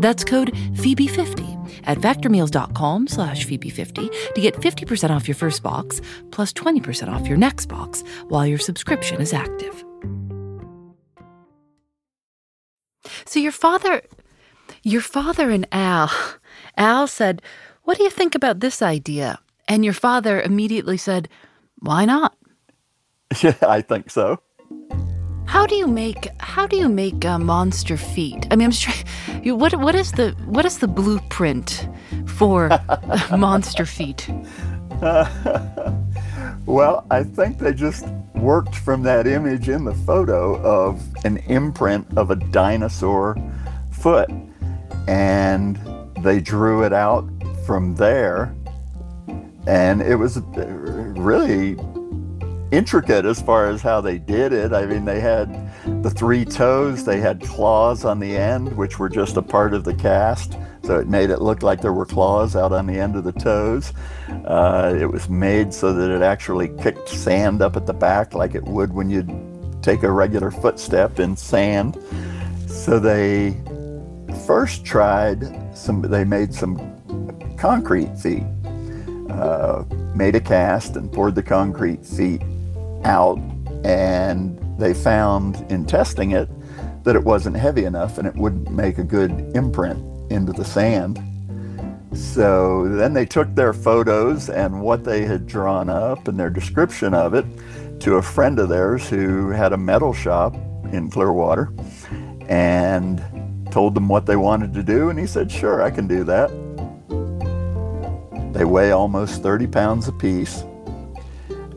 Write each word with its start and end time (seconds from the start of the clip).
That's 0.00 0.24
code 0.24 0.52
Phoebe50 0.74 1.82
at 1.84 1.98
factormeals.com 1.98 3.08
slash 3.08 3.46
Phoebe50 3.46 4.34
to 4.34 4.40
get 4.40 4.54
50% 4.54 5.10
off 5.10 5.28
your 5.28 5.34
first 5.34 5.62
box, 5.62 6.00
plus 6.30 6.52
20% 6.52 7.08
off 7.08 7.26
your 7.26 7.38
next 7.38 7.66
box 7.66 8.02
while 8.28 8.46
your 8.46 8.58
subscription 8.58 9.20
is 9.20 9.32
active. 9.32 9.84
So 13.24 13.38
your 13.40 13.52
father, 13.52 14.02
your 14.82 15.00
father 15.00 15.50
and 15.50 15.66
Al, 15.72 16.10
Al 16.76 17.06
said, 17.06 17.42
what 17.86 17.96
do 17.96 18.02
you 18.02 18.10
think 18.10 18.34
about 18.34 18.58
this 18.58 18.82
idea? 18.82 19.38
And 19.68 19.84
your 19.84 19.94
father 19.94 20.42
immediately 20.42 20.96
said, 20.96 21.28
Why 21.78 22.04
not? 22.04 22.36
Yeah, 23.40 23.54
I 23.62 23.80
think 23.80 24.10
so. 24.10 24.40
How 25.46 25.66
do 25.66 25.74
you 25.74 25.86
make 25.86 26.28
how 26.40 26.66
do 26.66 26.76
you 26.76 26.88
make 26.88 27.24
uh, 27.24 27.38
monster 27.38 27.96
feet? 27.96 28.46
I 28.50 28.56
mean, 28.56 28.66
I'm 28.66 28.70
just 28.72 28.82
trying. 29.06 29.58
What 29.58 29.74
what 29.76 29.94
is 29.94 30.12
the 30.12 30.32
what 30.46 30.64
is 30.64 30.78
the 30.78 30.88
blueprint 30.88 31.88
for 32.26 32.68
monster 33.30 33.86
feet? 33.86 34.28
well, 36.66 37.06
I 37.10 37.22
think 37.22 37.58
they 37.58 37.72
just 37.72 38.06
worked 38.34 38.74
from 38.74 39.02
that 39.02 39.26
image 39.26 39.68
in 39.68 39.84
the 39.84 39.94
photo 39.94 40.60
of 40.62 41.02
an 41.24 41.38
imprint 41.48 42.06
of 42.16 42.30
a 42.30 42.36
dinosaur 42.36 43.36
foot, 43.90 44.30
and 45.06 45.78
they 46.22 46.40
drew 46.40 46.84
it 46.84 46.92
out 46.92 47.28
from 47.64 47.94
there 47.96 48.54
and 49.66 50.00
it 50.00 50.16
was 50.16 50.38
really 51.18 51.76
intricate 52.70 53.24
as 53.24 53.40
far 53.40 53.68
as 53.68 53.82
how 53.82 54.00
they 54.00 54.18
did 54.18 54.52
it. 54.52 54.72
I 54.72 54.86
mean, 54.86 55.04
they 55.04 55.20
had 55.20 55.70
the 56.02 56.10
three 56.10 56.44
toes, 56.44 57.04
they 57.04 57.20
had 57.20 57.40
claws 57.42 58.04
on 58.04 58.18
the 58.18 58.36
end, 58.36 58.76
which 58.76 58.98
were 58.98 59.08
just 59.08 59.36
a 59.36 59.42
part 59.42 59.74
of 59.74 59.84
the 59.84 59.94
cast. 59.94 60.56
So 60.82 60.98
it 60.98 61.08
made 61.08 61.30
it 61.30 61.40
look 61.40 61.62
like 61.62 61.80
there 61.80 61.92
were 61.92 62.06
claws 62.06 62.54
out 62.54 62.72
on 62.72 62.86
the 62.86 62.98
end 62.98 63.16
of 63.16 63.24
the 63.24 63.32
toes. 63.32 63.92
Uh, 64.46 64.96
it 64.98 65.06
was 65.06 65.28
made 65.28 65.74
so 65.74 65.92
that 65.92 66.10
it 66.10 66.22
actually 66.22 66.68
kicked 66.80 67.08
sand 67.08 67.62
up 67.62 67.76
at 67.76 67.86
the 67.86 67.92
back 67.92 68.34
like 68.34 68.54
it 68.54 68.64
would 68.64 68.92
when 68.92 69.10
you 69.10 69.26
take 69.82 70.02
a 70.02 70.10
regular 70.10 70.50
footstep 70.50 71.18
in 71.18 71.36
sand. 71.36 71.98
So 72.68 72.98
they 72.98 73.60
first 74.46 74.84
tried 74.84 75.44
some, 75.76 76.02
they 76.02 76.24
made 76.24 76.54
some 76.54 77.56
concrete 77.56 78.16
feet 78.18 78.44
uh, 79.30 79.84
made 80.14 80.34
a 80.34 80.40
cast 80.40 80.96
and 80.96 81.12
poured 81.12 81.34
the 81.34 81.42
concrete 81.42 82.04
feet 82.04 82.40
out. 83.06 83.38
And 83.84 84.58
they 84.78 84.92
found 84.92 85.64
in 85.70 85.86
testing 85.86 86.32
it 86.32 86.48
that 87.04 87.16
it 87.16 87.24
wasn't 87.24 87.56
heavy 87.56 87.84
enough 87.84 88.18
and 88.18 88.26
it 88.26 88.34
wouldn't 88.34 88.70
make 88.70 88.98
a 88.98 89.04
good 89.04 89.30
imprint 89.54 90.02
into 90.30 90.52
the 90.52 90.64
sand. 90.64 91.22
So 92.12 92.88
then 92.88 93.14
they 93.14 93.24
took 93.24 93.54
their 93.54 93.72
photos 93.72 94.50
and 94.50 94.80
what 94.80 95.04
they 95.04 95.24
had 95.24 95.46
drawn 95.46 95.88
up 95.88 96.28
and 96.28 96.38
their 96.38 96.50
description 96.50 97.14
of 97.14 97.34
it 97.34 97.46
to 98.00 98.16
a 98.16 98.22
friend 98.22 98.58
of 98.58 98.68
theirs 98.68 99.08
who 99.08 99.50
had 99.50 99.72
a 99.72 99.76
metal 99.76 100.12
shop 100.12 100.54
in 100.92 101.10
Clearwater 101.10 101.72
and 102.48 103.22
told 103.70 103.94
them 103.94 104.08
what 104.08 104.26
they 104.26 104.36
wanted 104.36 104.72
to 104.74 104.82
do. 104.82 105.10
And 105.10 105.18
he 105.18 105.26
said, 105.26 105.50
Sure, 105.50 105.82
I 105.82 105.90
can 105.90 106.06
do 106.06 106.24
that. 106.24 106.50
They 108.52 108.64
weigh 108.64 108.92
almost 108.92 109.42
30 109.42 109.66
pounds 109.66 110.08
apiece. 110.08 110.64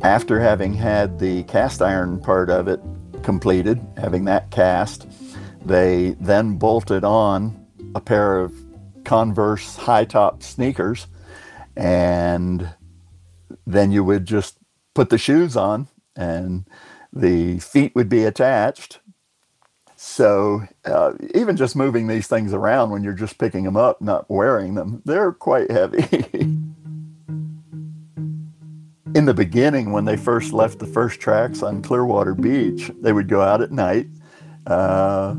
After 0.02 0.40
having 0.40 0.74
had 0.74 1.20
the 1.20 1.44
cast 1.44 1.82
iron 1.82 2.22
part 2.22 2.50
of 2.50 2.70
it 2.70 2.80
completed, 3.22 3.86
having 3.98 4.26
that 4.26 4.50
cast, 4.50 5.06
they 5.66 6.16
then 6.22 6.58
bolted 6.58 7.04
on 7.04 7.68
a 7.96 8.00
pair 8.00 8.40
of 8.40 8.54
Converse 9.04 9.76
high 9.76 10.06
top 10.06 10.42
sneakers, 10.42 11.08
and 11.76 12.70
then 13.66 13.92
you 13.92 14.04
would 14.04 14.26
just 14.26 14.58
put 14.94 15.10
the 15.10 15.18
shoes 15.18 15.58
on, 15.58 15.88
and 16.16 16.66
the 17.12 17.60
feet 17.60 17.94
would 17.96 18.08
be 18.08 18.24
attached. 18.24 19.00
So 19.98 20.64
uh, 20.86 21.14
even 21.34 21.58
just 21.58 21.76
moving 21.76 22.08
these 22.08 22.28
things 22.28 22.54
around 22.54 22.92
when 22.92 23.04
you're 23.04 23.14
just 23.14 23.38
picking 23.38 23.64
them 23.64 23.76
up, 23.76 24.02
not 24.02 24.30
wearing 24.30 24.76
them, 24.76 25.02
they're 25.06 25.34
quite 25.34 25.72
heavy. 25.72 26.56
In 29.16 29.26
the 29.26 29.34
beginning, 29.34 29.92
when 29.92 30.06
they 30.06 30.18
first 30.18 30.54
left 30.54 30.80
the 30.80 30.86
first 30.86 31.20
tracks 31.20 31.64
on 31.64 31.82
Clearwater 31.82 32.36
Beach, 32.36 32.92
they 33.02 33.12
would 33.12 33.28
go 33.28 33.42
out 33.42 33.62
at 33.62 33.72
night. 33.72 34.08
Uh, 34.68 35.36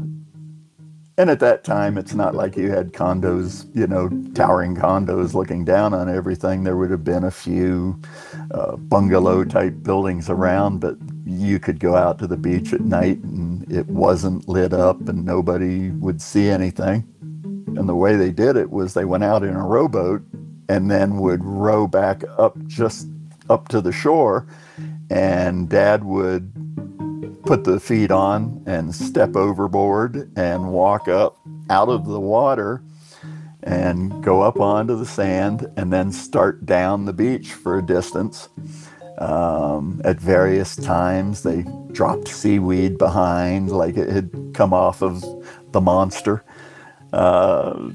and 1.16 1.30
at 1.30 1.38
that 1.40 1.64
time, 1.64 1.98
it's 1.98 2.14
not 2.14 2.34
like 2.34 2.56
you 2.56 2.70
had 2.70 2.92
condos, 2.92 3.66
you 3.76 3.86
know, 3.86 4.08
towering 4.34 4.74
condos 4.74 5.34
looking 5.34 5.64
down 5.64 5.94
on 5.94 6.08
everything. 6.08 6.64
There 6.64 6.78
would 6.78 6.90
have 6.90 7.04
been 7.04 7.24
a 7.24 7.30
few 7.30 8.00
uh, 8.52 8.76
bungalow 8.76 9.44
type 9.44 9.82
buildings 9.82 10.30
around, 10.30 10.80
but 10.80 10.96
you 11.24 11.60
could 11.60 11.78
go 11.78 11.94
out 11.94 12.18
to 12.20 12.26
the 12.26 12.38
beach 12.38 12.72
at 12.72 12.80
night 12.80 13.18
and 13.18 13.70
it 13.70 13.86
wasn't 13.86 14.48
lit 14.48 14.72
up 14.72 15.08
and 15.08 15.24
nobody 15.24 15.90
would 15.90 16.22
see 16.22 16.48
anything. 16.48 17.04
And 17.76 17.88
the 17.88 17.94
way 17.94 18.16
they 18.16 18.32
did 18.32 18.56
it 18.56 18.70
was 18.70 18.94
they 18.94 19.04
went 19.04 19.24
out 19.24 19.44
in 19.44 19.54
a 19.54 19.64
rowboat 19.64 20.22
and 20.70 20.90
then 20.90 21.18
would 21.18 21.44
row 21.44 21.86
back 21.86 22.24
up 22.38 22.56
just 22.66 23.09
up 23.50 23.68
to 23.68 23.80
the 23.80 23.92
shore, 23.92 24.46
and 25.10 25.68
dad 25.68 26.04
would 26.04 26.52
put 27.44 27.64
the 27.64 27.80
feet 27.80 28.10
on 28.10 28.62
and 28.66 28.94
step 28.94 29.34
overboard 29.34 30.30
and 30.36 30.72
walk 30.72 31.08
up 31.08 31.36
out 31.68 31.88
of 31.88 32.06
the 32.06 32.20
water 32.20 32.82
and 33.62 34.22
go 34.22 34.40
up 34.40 34.60
onto 34.60 34.96
the 34.96 35.04
sand 35.04 35.70
and 35.76 35.92
then 35.92 36.12
start 36.12 36.64
down 36.64 37.04
the 37.04 37.12
beach 37.12 37.52
for 37.52 37.78
a 37.78 37.82
distance. 37.82 38.48
Um, 39.18 40.00
at 40.04 40.18
various 40.18 40.76
times, 40.76 41.42
they 41.42 41.66
dropped 41.92 42.28
seaweed 42.28 42.96
behind, 42.96 43.70
like 43.70 43.96
it 43.96 44.08
had 44.08 44.30
come 44.54 44.72
off 44.72 45.02
of 45.02 45.22
the 45.72 45.80
monster. 45.80 46.42
Uh, 47.12 47.90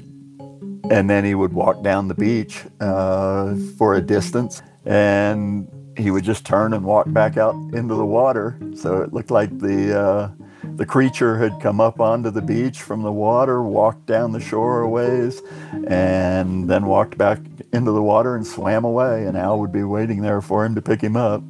and 0.90 1.10
then 1.10 1.24
he 1.24 1.34
would 1.34 1.52
walk 1.52 1.82
down 1.82 2.06
the 2.06 2.14
beach 2.14 2.62
uh, 2.80 3.56
for 3.76 3.94
a 3.94 4.00
distance 4.00 4.62
and 4.86 5.68
he 5.96 6.10
would 6.10 6.24
just 6.24 6.44
turn 6.44 6.72
and 6.72 6.84
walk 6.84 7.10
back 7.12 7.36
out 7.36 7.54
into 7.74 7.94
the 7.94 8.04
water. 8.04 8.58
So 8.74 9.02
it 9.02 9.12
looked 9.12 9.30
like 9.30 9.58
the 9.58 9.98
uh, 9.98 10.30
the 10.76 10.86
creature 10.86 11.38
had 11.38 11.60
come 11.60 11.80
up 11.80 12.00
onto 12.00 12.30
the 12.30 12.42
beach 12.42 12.82
from 12.82 13.02
the 13.02 13.12
water, 13.12 13.62
walked 13.62 14.06
down 14.06 14.32
the 14.32 14.40
shore 14.40 14.82
a 14.82 14.88
ways, 14.88 15.42
and 15.86 16.68
then 16.68 16.86
walked 16.86 17.16
back 17.16 17.40
into 17.72 17.92
the 17.92 18.02
water 18.02 18.36
and 18.36 18.46
swam 18.46 18.84
away. 18.84 19.24
And 19.24 19.36
Al 19.36 19.58
would 19.58 19.72
be 19.72 19.84
waiting 19.84 20.22
there 20.22 20.40
for 20.40 20.64
him 20.64 20.74
to 20.74 20.82
pick 20.82 21.00
him 21.00 21.16
up. 21.16 21.42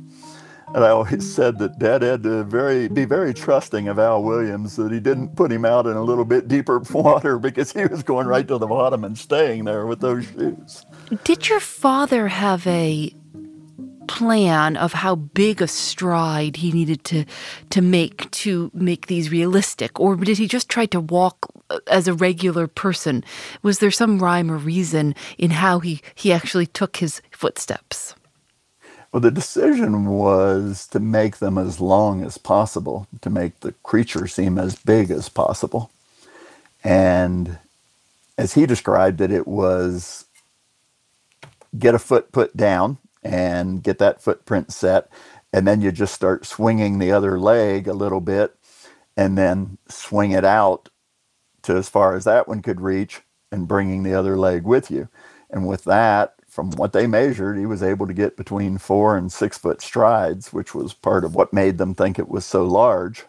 And 0.74 0.84
I 0.84 0.90
always 0.90 1.34
said 1.34 1.58
that 1.58 1.78
Dad 1.78 2.02
had 2.02 2.22
to 2.24 2.44
very 2.44 2.88
be 2.88 3.04
very 3.04 3.34
trusting 3.34 3.88
of 3.88 3.98
Al 3.98 4.22
Williams 4.22 4.76
that 4.76 4.92
he 4.92 5.00
didn't 5.00 5.34
put 5.34 5.50
him 5.50 5.64
out 5.64 5.86
in 5.86 5.96
a 5.96 6.02
little 6.02 6.24
bit 6.24 6.48
deeper 6.48 6.78
water 6.90 7.38
because 7.38 7.72
he 7.72 7.86
was 7.86 8.02
going 8.02 8.26
right 8.26 8.46
to 8.46 8.58
the 8.58 8.66
bottom 8.66 9.04
and 9.04 9.18
staying 9.18 9.64
there 9.64 9.86
with 9.86 10.00
those 10.00 10.24
shoes. 10.26 10.84
Did 11.24 11.48
your 11.48 11.60
father 11.60 12.28
have 12.28 12.66
a 12.66 13.12
plan 14.06 14.76
of 14.76 14.92
how 14.92 15.14
big 15.16 15.62
a 15.62 15.68
stride 15.68 16.56
he 16.56 16.72
needed 16.72 17.04
to 17.04 17.24
to 17.70 17.80
make 17.82 18.30
to 18.32 18.70
make 18.74 19.06
these 19.06 19.30
realistic? 19.30 20.00
Or 20.00 20.16
did 20.16 20.38
he 20.38 20.48
just 20.48 20.68
try 20.68 20.86
to 20.86 21.00
walk 21.00 21.38
uh, 21.70 21.80
as 21.88 22.08
a 22.08 22.14
regular 22.14 22.66
person? 22.66 23.24
Was 23.62 23.78
there 23.78 23.90
some 23.90 24.18
rhyme 24.18 24.50
or 24.50 24.56
reason 24.56 25.14
in 25.38 25.50
how 25.50 25.80
he 25.80 26.00
he 26.14 26.32
actually 26.32 26.66
took 26.66 26.98
his 26.98 27.22
footsteps? 27.30 28.14
Well 29.12 29.20
the 29.20 29.30
decision 29.30 30.06
was 30.06 30.86
to 30.88 31.00
make 31.00 31.38
them 31.38 31.58
as 31.58 31.80
long 31.80 32.24
as 32.24 32.38
possible 32.38 33.06
to 33.20 33.30
make 33.30 33.60
the 33.60 33.72
creature 33.82 34.26
seem 34.26 34.58
as 34.58 34.76
big 34.76 35.10
as 35.10 35.28
possible. 35.28 35.90
And 36.84 37.58
as 38.38 38.54
he 38.54 38.66
described 38.66 39.20
it 39.20 39.32
it 39.32 39.48
was 39.48 40.26
get 41.78 41.94
a 41.94 41.98
foot 41.98 42.32
put 42.32 42.56
down 42.56 42.98
and 43.26 43.82
get 43.82 43.98
that 43.98 44.22
footprint 44.22 44.72
set. 44.72 45.08
And 45.52 45.66
then 45.66 45.80
you 45.80 45.92
just 45.92 46.14
start 46.14 46.46
swinging 46.46 46.98
the 46.98 47.12
other 47.12 47.38
leg 47.38 47.88
a 47.88 47.92
little 47.92 48.20
bit 48.20 48.56
and 49.16 49.36
then 49.36 49.78
swing 49.88 50.32
it 50.32 50.44
out 50.44 50.88
to 51.62 51.76
as 51.76 51.88
far 51.88 52.14
as 52.14 52.24
that 52.24 52.46
one 52.48 52.62
could 52.62 52.80
reach 52.80 53.22
and 53.50 53.68
bringing 53.68 54.02
the 54.02 54.14
other 54.14 54.36
leg 54.36 54.64
with 54.64 54.90
you. 54.90 55.08
And 55.50 55.66
with 55.66 55.84
that, 55.84 56.34
from 56.48 56.70
what 56.72 56.92
they 56.92 57.06
measured, 57.06 57.58
he 57.58 57.66
was 57.66 57.82
able 57.82 58.06
to 58.06 58.14
get 58.14 58.36
between 58.36 58.78
four 58.78 59.16
and 59.16 59.30
six 59.32 59.58
foot 59.58 59.80
strides, 59.82 60.52
which 60.52 60.74
was 60.74 60.94
part 60.94 61.24
of 61.24 61.34
what 61.34 61.52
made 61.52 61.78
them 61.78 61.94
think 61.94 62.18
it 62.18 62.28
was 62.28 62.44
so 62.44 62.64
large. 62.64 63.24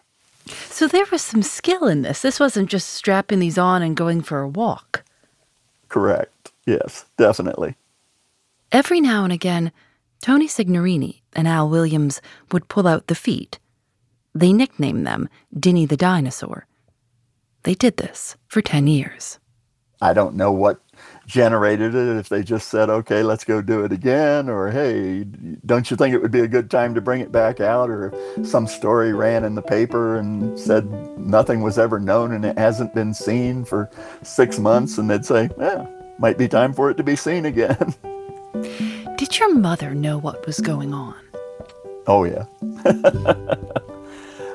So 0.46 0.88
there 0.88 1.04
was 1.12 1.22
some 1.22 1.42
skill 1.42 1.86
in 1.86 2.02
this. 2.02 2.22
This 2.22 2.40
wasn't 2.40 2.70
just 2.70 2.88
strapping 2.88 3.38
these 3.38 3.58
on 3.58 3.82
and 3.82 3.96
going 3.96 4.22
for 4.22 4.40
a 4.40 4.48
walk. 4.48 5.04
Correct. 5.88 6.52
Yes, 6.66 7.04
definitely. 7.16 7.74
Every 8.72 9.00
now 9.00 9.24
and 9.24 9.32
again, 9.32 9.72
Tony 10.20 10.48
Signorini 10.48 11.20
and 11.32 11.46
Al 11.46 11.68
Williams 11.68 12.20
would 12.52 12.68
pull 12.68 12.86
out 12.86 13.06
the 13.06 13.14
feet. 13.14 13.58
They 14.34 14.52
nicknamed 14.52 15.06
them 15.06 15.28
Dinny 15.56 15.86
the 15.86 15.96
Dinosaur. 15.96 16.66
They 17.62 17.74
did 17.74 17.96
this 17.96 18.36
for 18.46 18.62
10 18.62 18.86
years. 18.86 19.38
I 20.00 20.12
don't 20.12 20.36
know 20.36 20.52
what 20.52 20.80
generated 21.26 21.94
it, 21.94 22.16
if 22.16 22.28
they 22.28 22.42
just 22.42 22.68
said, 22.68 22.88
okay, 22.88 23.22
let's 23.22 23.44
go 23.44 23.60
do 23.60 23.84
it 23.84 23.92
again, 23.92 24.48
or 24.48 24.70
hey, 24.70 25.24
don't 25.66 25.90
you 25.90 25.96
think 25.96 26.14
it 26.14 26.22
would 26.22 26.30
be 26.30 26.40
a 26.40 26.48
good 26.48 26.70
time 26.70 26.94
to 26.94 27.00
bring 27.00 27.20
it 27.20 27.32
back 27.32 27.60
out, 27.60 27.90
or 27.90 28.12
some 28.44 28.66
story 28.66 29.12
ran 29.12 29.44
in 29.44 29.54
the 29.54 29.62
paper 29.62 30.16
and 30.16 30.58
said 30.58 30.88
nothing 31.18 31.62
was 31.62 31.78
ever 31.78 31.98
known 31.98 32.32
and 32.32 32.44
it 32.44 32.56
hasn't 32.56 32.94
been 32.94 33.12
seen 33.12 33.64
for 33.64 33.90
six 34.22 34.58
months, 34.58 34.98
and 34.98 35.10
they'd 35.10 35.26
say, 35.26 35.50
yeah, 35.58 35.86
might 36.18 36.38
be 36.38 36.48
time 36.48 36.72
for 36.72 36.90
it 36.90 36.96
to 36.96 37.02
be 37.02 37.16
seen 37.16 37.44
again. 37.44 37.94
Did 39.18 39.36
your 39.36 39.52
mother 39.52 39.96
know 39.96 40.16
what 40.16 40.46
was 40.46 40.60
going 40.60 40.94
on? 40.94 41.16
Oh, 42.06 42.22
yeah. 42.22 42.44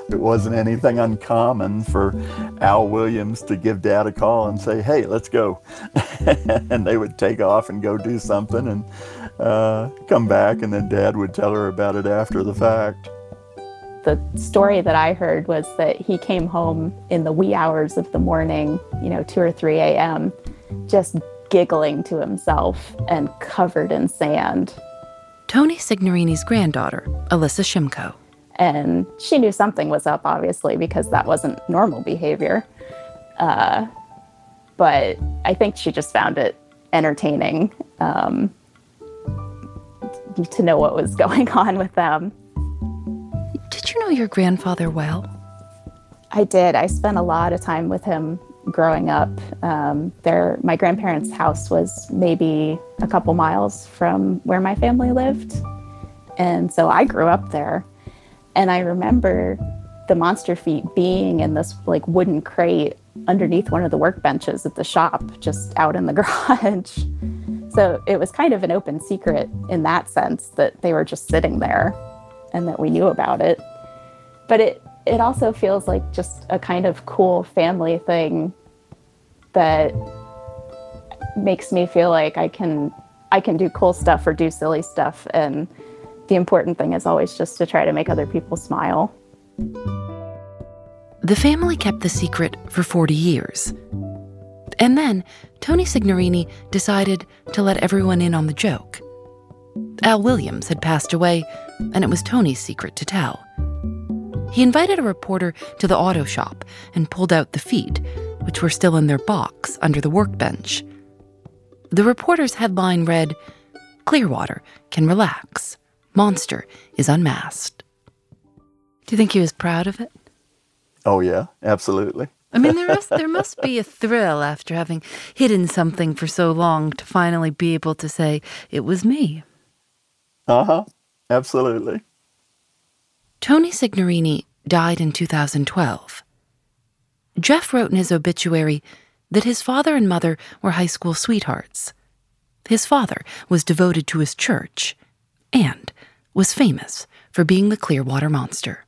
it 0.07 0.17
wasn't 0.17 0.55
anything 0.55 0.99
uncommon 0.99 1.83
for 1.83 2.15
Al 2.61 2.87
Williams 2.87 3.41
to 3.41 3.57
give 3.57 3.81
dad 3.81 4.07
a 4.07 4.13
call 4.13 4.47
and 4.47 4.57
say, 4.57 4.81
hey, 4.81 5.05
let's 5.05 5.27
go. 5.27 5.59
and 6.25 6.87
they 6.87 6.95
would 6.95 7.17
take 7.17 7.41
off 7.41 7.67
and 7.67 7.81
go 7.81 7.97
do 7.97 8.17
something 8.17 8.69
and 8.69 8.85
uh, 9.37 9.89
come 10.07 10.29
back, 10.29 10.61
and 10.61 10.73
then 10.73 10.87
dad 10.87 11.17
would 11.17 11.33
tell 11.33 11.53
her 11.53 11.67
about 11.67 11.97
it 11.97 12.05
after 12.05 12.41
the 12.41 12.53
fact. 12.53 13.09
The 14.05 14.17
story 14.35 14.79
that 14.79 14.95
I 14.95 15.11
heard 15.11 15.49
was 15.49 15.65
that 15.75 15.97
he 15.97 16.17
came 16.17 16.47
home 16.47 16.93
in 17.09 17.25
the 17.25 17.33
wee 17.33 17.53
hours 17.53 17.97
of 17.97 18.09
the 18.13 18.19
morning, 18.19 18.79
you 19.01 19.09
know, 19.09 19.23
2 19.23 19.41
or 19.41 19.51
3 19.51 19.75
a.m., 19.79 20.31
just 20.87 21.17
giggling 21.53 22.03
to 22.03 22.19
himself 22.19 22.95
and 23.07 23.29
covered 23.39 23.91
in 23.91 24.07
sand. 24.07 24.73
Tony 25.45 25.75
Signorini's 25.75 26.43
granddaughter, 26.43 27.03
Alyssa 27.29 27.61
Shimko. 27.61 28.15
And 28.55 29.05
she 29.19 29.37
knew 29.37 29.51
something 29.51 29.87
was 29.89 30.07
up, 30.07 30.21
obviously, 30.25 30.77
because 30.77 31.11
that 31.11 31.27
wasn't 31.27 31.59
normal 31.69 32.01
behavior. 32.01 32.65
Uh, 33.37 33.85
but 34.77 35.19
I 35.45 35.53
think 35.53 35.77
she 35.77 35.91
just 35.91 36.11
found 36.11 36.39
it 36.39 36.55
entertaining 36.91 37.71
um, 37.99 38.51
to 40.49 40.63
know 40.63 40.79
what 40.79 40.95
was 40.95 41.15
going 41.23 41.49
on 41.49 41.77
with 41.77 41.93
them. 41.93 42.31
Did 43.69 43.93
you 43.93 43.99
know 43.99 44.09
your 44.09 44.27
grandfather 44.27 44.89
well? 44.89 45.29
I 46.31 46.45
did. 46.45 46.73
I 46.73 46.87
spent 46.87 47.17
a 47.17 47.21
lot 47.21 47.53
of 47.53 47.61
time 47.61 47.89
with 47.89 48.03
him 48.03 48.39
growing 48.65 49.09
up. 49.09 49.29
Um, 49.63 50.11
there, 50.23 50.59
my 50.63 50.75
grandparents' 50.75 51.31
house 51.31 51.69
was 51.69 52.09
maybe 52.11 52.79
a 53.01 53.07
couple 53.07 53.33
miles 53.33 53.87
from 53.87 54.39
where 54.43 54.59
my 54.59 54.75
family 54.75 55.11
lived, 55.11 55.55
and 56.37 56.73
so 56.73 56.89
I 56.89 57.05
grew 57.05 57.27
up 57.27 57.51
there. 57.51 57.85
And 58.55 58.69
I 58.69 58.79
remember 58.79 59.57
the 60.07 60.15
monster 60.15 60.55
feet 60.55 60.83
being 60.95 61.39
in 61.39 61.53
this 61.53 61.73
like 61.85 62.07
wooden 62.07 62.41
crate 62.41 62.95
underneath 63.27 63.71
one 63.71 63.83
of 63.83 63.91
the 63.91 63.97
workbenches 63.97 64.65
at 64.65 64.75
the 64.75 64.83
shop, 64.83 65.23
just 65.39 65.73
out 65.77 65.95
in 65.95 66.05
the 66.05 66.13
garage. 66.21 66.97
so 67.73 68.01
it 68.07 68.19
was 68.19 68.31
kind 68.31 68.53
of 68.53 68.63
an 68.63 68.71
open 68.71 68.99
secret 68.99 69.49
in 69.69 69.83
that 69.83 70.09
sense 70.09 70.49
that 70.49 70.81
they 70.81 70.93
were 70.93 71.05
just 71.05 71.27
sitting 71.27 71.59
there, 71.59 71.93
and 72.53 72.67
that 72.67 72.79
we 72.79 72.89
knew 72.89 73.07
about 73.07 73.41
it. 73.41 73.59
But 74.47 74.59
it 74.59 74.81
it 75.05 75.19
also 75.19 75.51
feels 75.51 75.87
like 75.87 76.11
just 76.11 76.45
a 76.49 76.59
kind 76.59 76.85
of 76.85 77.05
cool 77.05 77.43
family 77.43 77.97
thing 77.99 78.53
that 79.53 79.93
makes 81.37 81.71
me 81.71 81.85
feel 81.85 82.09
like 82.09 82.37
I 82.37 82.47
can 82.47 82.93
I 83.31 83.41
can 83.41 83.57
do 83.57 83.69
cool 83.69 83.93
stuff 83.93 84.25
or 84.27 84.33
do 84.33 84.51
silly 84.51 84.81
stuff 84.81 85.27
and 85.33 85.67
the 86.27 86.35
important 86.35 86.77
thing 86.77 86.93
is 86.93 87.05
always 87.05 87.37
just 87.37 87.57
to 87.57 87.65
try 87.65 87.85
to 87.85 87.91
make 87.91 88.09
other 88.09 88.25
people 88.25 88.55
smile. 88.55 89.13
The 91.21 91.35
family 91.35 91.75
kept 91.75 92.01
the 92.01 92.09
secret 92.09 92.55
for 92.69 92.83
40 92.83 93.13
years. 93.13 93.73
And 94.79 94.97
then 94.97 95.23
Tony 95.59 95.85
Signorini 95.85 96.49
decided 96.71 97.25
to 97.53 97.61
let 97.61 97.77
everyone 97.77 98.21
in 98.21 98.33
on 98.33 98.47
the 98.47 98.53
joke. 98.53 98.99
Al 100.03 100.21
Williams 100.21 100.67
had 100.67 100.81
passed 100.81 101.13
away, 101.13 101.43
and 101.93 102.03
it 102.03 102.09
was 102.09 102.23
Tony's 102.23 102.59
secret 102.59 102.95
to 102.97 103.05
tell. 103.05 103.43
He 104.53 104.61
invited 104.61 104.99
a 104.99 105.03
reporter 105.03 105.53
to 105.79 105.87
the 105.87 105.97
auto 105.97 106.23
shop 106.25 106.63
and 106.93 107.09
pulled 107.09 107.33
out 107.33 107.53
the 107.53 107.59
feet, 107.59 107.99
which 108.41 108.61
were 108.61 108.69
still 108.69 108.95
in 108.95 109.07
their 109.07 109.17
box 109.17 109.79
under 109.81 109.99
the 109.99 110.11
workbench. 110.11 110.83
The 111.89 112.03
reporter's 112.03 112.53
headline 112.53 113.05
read 113.05 113.35
Clearwater 114.05 114.61
can 114.91 115.07
relax. 115.07 115.77
Monster 116.13 116.67
is 116.97 117.09
unmasked. 117.09 117.83
Do 119.07 119.13
you 119.13 119.17
think 119.17 119.31
he 119.31 119.39
was 119.39 119.51
proud 119.51 119.87
of 119.87 119.99
it? 119.99 120.11
Oh, 121.03 121.19
yeah, 121.19 121.47
absolutely. 121.63 122.27
I 122.53 122.59
mean, 122.59 122.75
there 122.75 122.87
must, 122.95 123.09
there 123.09 123.27
must 123.27 123.59
be 123.61 123.79
a 123.79 123.83
thrill 123.83 124.43
after 124.43 124.75
having 124.75 125.01
hidden 125.33 125.67
something 125.67 126.13
for 126.13 126.27
so 126.27 126.51
long 126.51 126.91
to 126.91 127.05
finally 127.05 127.49
be 127.49 127.73
able 127.73 127.95
to 127.95 128.07
say, 128.07 128.41
it 128.69 128.81
was 128.81 129.03
me. 129.03 129.43
Uh 130.47 130.63
huh. 130.63 130.85
Absolutely. 131.31 132.03
Tony 133.43 133.71
Signorini 133.71 134.45
died 134.65 135.01
in 135.01 135.11
2012. 135.11 136.23
Jeff 137.37 137.73
wrote 137.73 137.91
in 137.91 137.97
his 137.97 138.09
obituary 138.09 138.81
that 139.29 139.43
his 139.43 139.61
father 139.61 139.97
and 139.97 140.07
mother 140.07 140.37
were 140.61 140.71
high 140.71 140.85
school 140.85 141.13
sweethearts. 141.13 141.91
His 142.69 142.85
father 142.85 143.17
was 143.49 143.65
devoted 143.65 144.07
to 144.07 144.19
his 144.19 144.33
church 144.33 144.95
and 145.51 145.91
was 146.33 146.53
famous 146.53 147.05
for 147.33 147.43
being 147.43 147.67
the 147.67 147.75
Clearwater 147.75 148.29
Monster. 148.29 148.85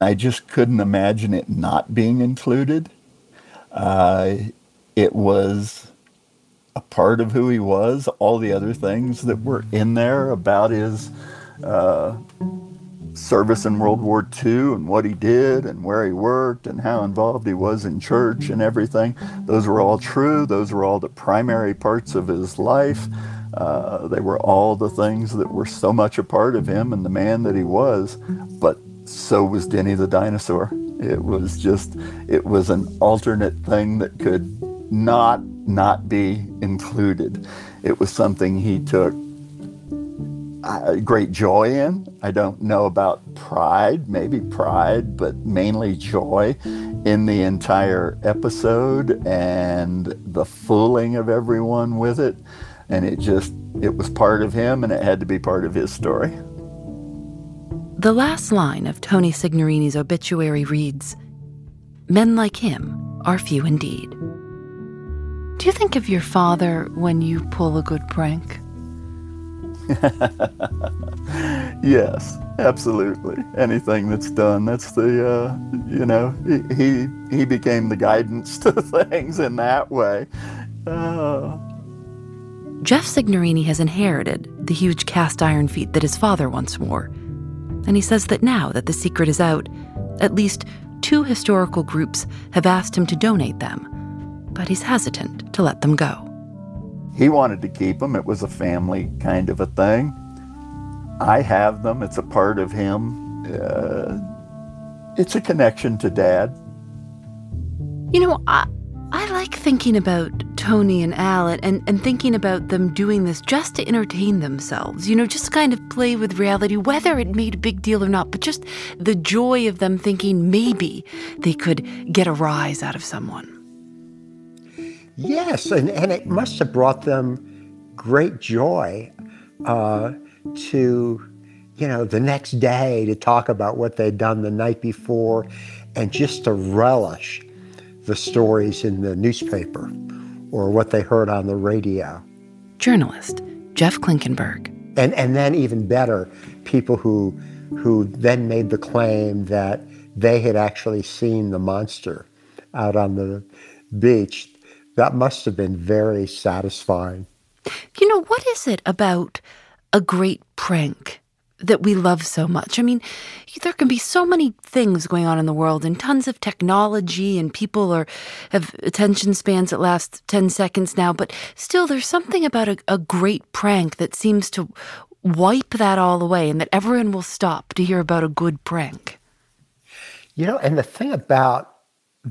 I 0.00 0.14
just 0.14 0.48
couldn't 0.48 0.80
imagine 0.80 1.34
it 1.34 1.50
not 1.50 1.94
being 1.94 2.22
included. 2.22 2.88
Uh, 3.70 4.36
it 4.96 5.14
was 5.14 5.92
a 6.74 6.80
part 6.80 7.20
of 7.20 7.32
who 7.32 7.50
he 7.50 7.58
was. 7.58 8.08
All 8.18 8.38
the 8.38 8.52
other 8.52 8.72
things 8.72 9.20
that 9.26 9.42
were 9.42 9.66
in 9.70 9.92
there 9.92 10.30
about 10.30 10.70
his 10.70 11.10
uh, 11.62 12.16
service 13.20 13.66
in 13.66 13.78
World 13.78 14.00
War 14.00 14.26
II 14.44 14.74
and 14.74 14.88
what 14.88 15.04
he 15.04 15.14
did 15.14 15.64
and 15.64 15.84
where 15.84 16.06
he 16.06 16.12
worked 16.12 16.66
and 16.66 16.80
how 16.80 17.04
involved 17.04 17.46
he 17.46 17.54
was 17.54 17.84
in 17.84 18.00
church 18.00 18.48
and 18.48 18.62
everything, 18.62 19.16
those 19.44 19.66
were 19.66 19.80
all 19.80 19.98
true. 19.98 20.46
Those 20.46 20.72
were 20.72 20.84
all 20.84 20.98
the 20.98 21.08
primary 21.08 21.74
parts 21.74 22.14
of 22.14 22.28
his 22.28 22.58
life. 22.58 23.06
Uh, 23.54 24.08
they 24.08 24.20
were 24.20 24.40
all 24.40 24.76
the 24.76 24.90
things 24.90 25.36
that 25.36 25.52
were 25.52 25.66
so 25.66 25.92
much 25.92 26.18
a 26.18 26.24
part 26.24 26.56
of 26.56 26.66
him 26.66 26.92
and 26.92 27.04
the 27.04 27.10
man 27.10 27.42
that 27.42 27.54
he 27.54 27.64
was. 27.64 28.16
But 28.16 28.78
so 29.04 29.44
was 29.44 29.66
Denny 29.66 29.94
the 29.94 30.06
dinosaur. 30.06 30.70
It 31.00 31.24
was 31.24 31.58
just, 31.58 31.96
it 32.28 32.44
was 32.44 32.70
an 32.70 32.86
alternate 33.00 33.58
thing 33.60 33.98
that 33.98 34.18
could 34.18 34.60
not 34.92 35.42
not 35.66 36.08
be 36.08 36.46
included. 36.62 37.46
It 37.82 38.00
was 38.00 38.10
something 38.10 38.58
he 38.58 38.80
took 38.80 39.14
uh, 40.64 40.96
great 40.96 41.32
joy 41.32 41.70
in. 41.70 42.06
I 42.22 42.30
don't 42.30 42.60
know 42.60 42.86
about 42.86 43.34
pride, 43.34 44.08
maybe 44.08 44.40
pride, 44.40 45.16
but 45.16 45.34
mainly 45.36 45.96
joy 45.96 46.56
in 46.64 47.26
the 47.26 47.42
entire 47.42 48.18
episode 48.22 49.26
and 49.26 50.14
the 50.26 50.44
fooling 50.44 51.16
of 51.16 51.28
everyone 51.28 51.98
with 51.98 52.20
it. 52.20 52.36
And 52.88 53.04
it 53.04 53.18
just, 53.18 53.52
it 53.80 53.96
was 53.96 54.10
part 54.10 54.42
of 54.42 54.52
him 54.52 54.84
and 54.84 54.92
it 54.92 55.02
had 55.02 55.20
to 55.20 55.26
be 55.26 55.38
part 55.38 55.64
of 55.64 55.74
his 55.74 55.92
story. 55.92 56.30
The 57.98 58.12
last 58.12 58.50
line 58.52 58.86
of 58.86 59.00
Tony 59.00 59.30
Signorini's 59.30 59.96
obituary 59.96 60.64
reads 60.64 61.16
Men 62.08 62.34
like 62.34 62.56
him 62.56 63.20
are 63.24 63.38
few 63.38 63.64
indeed. 63.64 64.10
Do 65.58 65.66
you 65.66 65.72
think 65.72 65.96
of 65.96 66.08
your 66.08 66.22
father 66.22 66.88
when 66.94 67.20
you 67.20 67.40
pull 67.50 67.76
a 67.76 67.82
good 67.82 68.06
prank? 68.08 68.59
yes, 71.82 72.38
absolutely. 72.58 73.36
Anything 73.56 74.08
that's 74.08 74.30
done, 74.30 74.64
that's 74.64 74.92
the, 74.92 75.26
uh, 75.26 75.56
you 75.88 76.06
know, 76.06 76.34
he, 76.74 77.08
he 77.36 77.44
became 77.44 77.88
the 77.88 77.96
guidance 77.96 78.58
to 78.64 78.72
things 78.72 79.38
in 79.38 79.56
that 79.56 79.90
way. 79.90 80.26
Uh. 80.86 81.56
Jeff 82.82 83.04
Signorini 83.04 83.64
has 83.66 83.78
inherited 83.80 84.48
the 84.66 84.74
huge 84.74 85.04
cast 85.06 85.42
iron 85.42 85.68
feet 85.68 85.92
that 85.92 86.02
his 86.02 86.16
father 86.16 86.48
once 86.48 86.78
wore 86.78 87.10
and 87.86 87.96
he 87.96 88.00
says 88.00 88.26
that 88.26 88.42
now 88.42 88.70
that 88.70 88.86
the 88.86 88.92
secret 88.92 89.28
is 89.28 89.40
out, 89.40 89.68
at 90.20 90.34
least 90.34 90.64
two 91.00 91.24
historical 91.24 91.82
groups 91.82 92.26
have 92.52 92.66
asked 92.66 92.96
him 92.96 93.06
to 93.06 93.16
donate 93.16 93.58
them, 93.58 93.88
but 94.52 94.68
he's 94.68 94.82
hesitant 94.82 95.52
to 95.54 95.62
let 95.62 95.80
them 95.80 95.96
go. 95.96 96.29
He 97.20 97.28
wanted 97.28 97.60
to 97.60 97.68
keep 97.68 97.98
them. 97.98 98.16
It 98.16 98.24
was 98.24 98.42
a 98.42 98.48
family 98.48 99.12
kind 99.20 99.50
of 99.50 99.60
a 99.60 99.66
thing. 99.66 100.14
I 101.20 101.42
have 101.42 101.82
them. 101.82 102.02
It's 102.02 102.16
a 102.16 102.22
part 102.22 102.58
of 102.58 102.72
him. 102.72 103.44
Uh, 103.44 104.16
it's 105.18 105.34
a 105.34 105.40
connection 105.42 105.98
to 105.98 106.08
dad. 106.08 106.58
You 108.10 108.20
know, 108.20 108.42
I, 108.46 108.66
I 109.12 109.30
like 109.32 109.54
thinking 109.54 109.98
about 109.98 110.30
Tony 110.56 111.02
and 111.02 111.14
Al 111.14 111.48
and, 111.48 111.86
and 111.86 112.02
thinking 112.02 112.34
about 112.34 112.68
them 112.68 112.94
doing 112.94 113.24
this 113.24 113.42
just 113.42 113.74
to 113.74 113.86
entertain 113.86 114.40
themselves, 114.40 115.06
you 115.06 115.14
know, 115.14 115.26
just 115.26 115.52
kind 115.52 115.74
of 115.74 115.90
play 115.90 116.16
with 116.16 116.38
reality, 116.38 116.76
whether 116.76 117.18
it 117.18 117.34
made 117.34 117.56
a 117.56 117.58
big 117.58 117.82
deal 117.82 118.02
or 118.02 118.08
not, 118.08 118.30
but 118.30 118.40
just 118.40 118.64
the 118.96 119.14
joy 119.14 119.68
of 119.68 119.78
them 119.78 119.98
thinking 119.98 120.50
maybe 120.50 121.04
they 121.36 121.52
could 121.52 121.86
get 122.10 122.26
a 122.26 122.32
rise 122.32 122.82
out 122.82 122.94
of 122.94 123.04
someone. 123.04 123.59
Yes, 125.20 125.70
and, 125.70 125.90
and 125.90 126.10
it 126.10 126.26
must 126.26 126.58
have 126.60 126.72
brought 126.72 127.02
them 127.02 127.92
great 127.94 128.40
joy 128.40 129.12
uh, 129.66 130.12
to, 130.56 131.30
you 131.76 131.88
know, 131.88 132.04
the 132.04 132.18
next 132.18 132.52
day 132.52 133.04
to 133.04 133.14
talk 133.14 133.50
about 133.50 133.76
what 133.76 133.96
they'd 133.96 134.16
done 134.16 134.40
the 134.40 134.50
night 134.50 134.80
before 134.80 135.46
and 135.94 136.10
just 136.10 136.44
to 136.44 136.54
relish 136.54 137.42
the 138.06 138.16
stories 138.16 138.82
in 138.82 139.02
the 139.02 139.14
newspaper 139.14 139.92
or 140.52 140.70
what 140.70 140.90
they 140.90 141.02
heard 141.02 141.28
on 141.28 141.46
the 141.46 141.56
radio. 141.56 142.22
Journalist 142.78 143.42
Jeff 143.74 144.00
Klinkenberg. 144.00 144.68
And, 144.96 145.12
and 145.12 145.36
then 145.36 145.54
even 145.54 145.86
better, 145.86 146.30
people 146.64 146.96
who, 146.96 147.32
who 147.76 148.04
then 148.04 148.48
made 148.48 148.70
the 148.70 148.78
claim 148.78 149.44
that 149.46 149.82
they 150.16 150.40
had 150.40 150.56
actually 150.56 151.02
seen 151.02 151.50
the 151.50 151.58
monster 151.58 152.26
out 152.72 152.96
on 152.96 153.16
the 153.16 153.44
beach. 153.98 154.49
That 154.96 155.14
must 155.14 155.44
have 155.44 155.56
been 155.56 155.76
very 155.76 156.26
satisfying. 156.26 157.26
You 158.00 158.08
know, 158.08 158.22
what 158.22 158.46
is 158.48 158.66
it 158.66 158.82
about 158.86 159.40
a 159.92 160.00
great 160.00 160.42
prank 160.56 161.20
that 161.60 161.82
we 161.82 161.94
love 161.94 162.24
so 162.24 162.48
much. 162.48 162.78
I 162.78 162.82
mean, 162.82 163.00
there 163.62 163.72
can 163.72 163.88
be 163.88 163.98
so 163.98 164.24
many 164.24 164.54
things 164.62 165.06
going 165.06 165.26
on 165.26 165.38
in 165.38 165.46
the 165.46 165.52
world 165.52 165.84
and 165.84 165.98
tons 165.98 166.26
of 166.26 166.40
technology 166.40 167.38
and 167.38 167.52
people 167.52 167.92
are 167.92 168.06
have 168.50 168.74
attention 168.82 169.34
spans 169.34 169.70
that 169.70 169.80
last 169.80 170.26
10 170.28 170.50
seconds 170.50 170.96
now, 170.96 171.12
but 171.12 171.32
still 171.54 171.86
there's 171.86 172.06
something 172.06 172.44
about 172.44 172.68
a, 172.68 172.78
a 172.88 172.98
great 172.98 173.50
prank 173.52 173.96
that 173.96 174.14
seems 174.14 174.50
to 174.50 174.68
wipe 175.22 175.70
that 175.70 175.98
all 175.98 176.22
away 176.22 176.48
and 176.48 176.60
that 176.60 176.68
everyone 176.72 177.12
will 177.12 177.22
stop 177.22 177.74
to 177.74 177.84
hear 177.84 178.00
about 178.00 178.24
a 178.24 178.28
good 178.28 178.62
prank. 178.64 179.18
You 180.34 180.46
know, 180.46 180.58
and 180.58 180.78
the 180.78 180.82
thing 180.82 181.12
about 181.12 181.74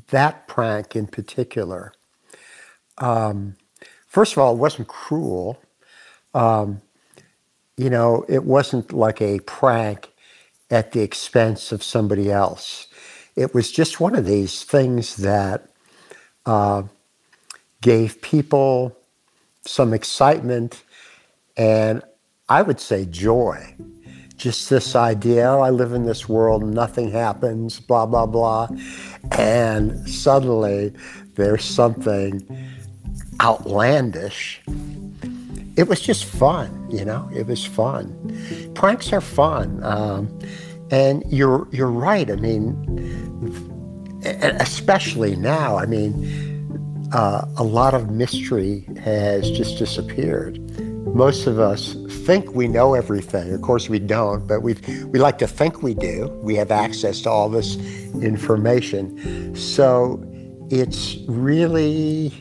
that 0.09 0.47
prank 0.47 0.95
in 0.95 1.05
particular, 1.05 1.93
um, 2.99 3.55
first 4.07 4.33
of 4.33 4.39
all, 4.39 4.53
it 4.53 4.59
wasn't 4.59 4.87
cruel. 4.87 5.61
Um, 6.33 6.81
you 7.77 7.89
know, 7.89 8.25
it 8.27 8.43
wasn't 8.43 8.91
like 8.91 9.21
a 9.21 9.39
prank 9.41 10.11
at 10.69 10.91
the 10.91 11.01
expense 11.01 11.71
of 11.71 11.81
somebody 11.81 12.31
else. 12.31 12.87
It 13.35 13.53
was 13.53 13.71
just 13.71 13.99
one 13.99 14.15
of 14.15 14.25
these 14.25 14.63
things 14.63 15.15
that 15.17 15.69
uh, 16.45 16.83
gave 17.81 18.21
people 18.21 18.95
some 19.65 19.93
excitement 19.93 20.83
and 21.57 22.03
I 22.47 22.61
would 22.61 22.79
say 22.79 23.05
joy. 23.05 23.75
Just 24.37 24.69
this 24.69 24.95
idea, 24.95 25.49
oh, 25.51 25.59
I 25.59 25.69
live 25.69 25.91
in 25.91 26.05
this 26.05 26.29
world, 26.29 26.63
nothing 26.63 27.11
happens, 27.11 27.79
blah, 27.79 28.05
blah, 28.05 28.25
blah. 28.25 28.69
And 29.37 30.09
suddenly 30.09 30.93
there's 31.35 31.65
something 31.65 32.47
outlandish 33.41 34.61
it 35.79 35.87
was 35.87 36.01
just 36.01 36.25
fun, 36.25 36.87
you 36.91 37.05
know. 37.05 37.29
It 37.33 37.47
was 37.47 37.65
fun. 37.65 38.13
Pranks 38.75 39.13
are 39.13 39.21
fun, 39.21 39.81
um, 39.81 40.37
and 40.91 41.23
you're 41.27 41.69
you're 41.71 41.87
right. 41.87 42.29
I 42.29 42.35
mean, 42.35 42.75
especially 44.59 45.37
now. 45.37 45.77
I 45.77 45.85
mean, 45.85 46.11
uh, 47.13 47.45
a 47.55 47.63
lot 47.63 47.93
of 47.93 48.11
mystery 48.11 48.85
has 49.01 49.49
just 49.51 49.77
disappeared. 49.77 50.59
most 51.15 51.47
of 51.47 51.59
us 51.59 51.95
think 52.25 52.53
we 52.53 52.67
know 52.67 52.93
everything. 52.93 53.53
Of 53.53 53.61
course, 53.61 53.87
we 53.87 53.99
don't, 53.99 54.45
but 54.45 54.59
we 54.61 54.75
we 55.13 55.17
like 55.17 55.37
to 55.37 55.47
think 55.47 55.81
we 55.81 55.93
do. 55.93 56.27
We 56.43 56.55
have 56.55 56.71
access 56.71 57.21
to 57.21 57.29
all 57.29 57.47
this 57.47 57.77
information. 58.21 59.55
So 59.55 60.21
it's 60.69 61.15
really 61.27 62.33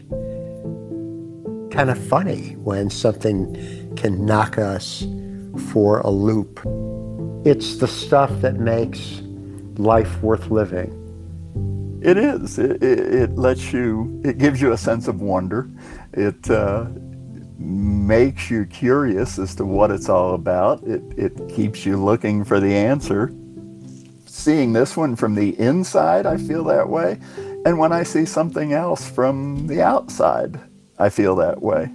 kind 1.79 1.91
of 1.91 2.09
funny 2.09 2.57
when 2.65 2.91
something 2.91 3.55
can 3.95 4.27
knock 4.27 4.59
us 4.59 5.07
for 5.71 6.01
a 6.01 6.11
loop. 6.11 6.59
It's 7.47 7.77
the 7.77 7.87
stuff 7.87 8.33
that 8.41 8.57
makes 8.57 9.23
life 9.77 10.21
worth 10.21 10.51
living. 10.51 10.91
It 12.03 12.17
is. 12.17 12.59
It, 12.59 12.83
it, 12.83 12.99
it 12.99 13.37
lets 13.37 13.73
you, 13.73 14.21
it 14.25 14.39
gives 14.39 14.61
you 14.61 14.73
a 14.73 14.77
sense 14.77 15.07
of 15.07 15.21
wonder. 15.21 15.71
It, 16.15 16.51
uh, 16.51 16.89
makes 17.59 18.51
you 18.51 18.65
curious 18.65 19.39
as 19.39 19.55
to 19.55 19.65
what 19.65 19.93
it's 19.93 20.09
all 20.09 20.35
about. 20.35 20.83
It, 20.83 21.03
it 21.17 21.49
keeps 21.49 21.87
you 21.87 21.97
looking 21.97 22.43
for 22.43 22.59
the 22.59 22.75
answer. 22.75 23.33
Seeing 24.27 24.73
this 24.73 24.97
one 24.97 25.15
from 25.15 25.37
the 25.37 25.57
inside, 25.61 26.27
I 26.27 26.39
feel 26.39 26.65
that 26.65 26.89
way. 26.89 27.21
And 27.65 27.79
when 27.79 27.93
I 27.93 28.03
see 28.03 28.25
something 28.25 28.73
else 28.73 29.09
from 29.09 29.69
the 29.69 29.81
outside, 29.81 30.59
I 30.99 31.09
feel 31.09 31.37
that 31.37 31.63
way. 31.63 31.91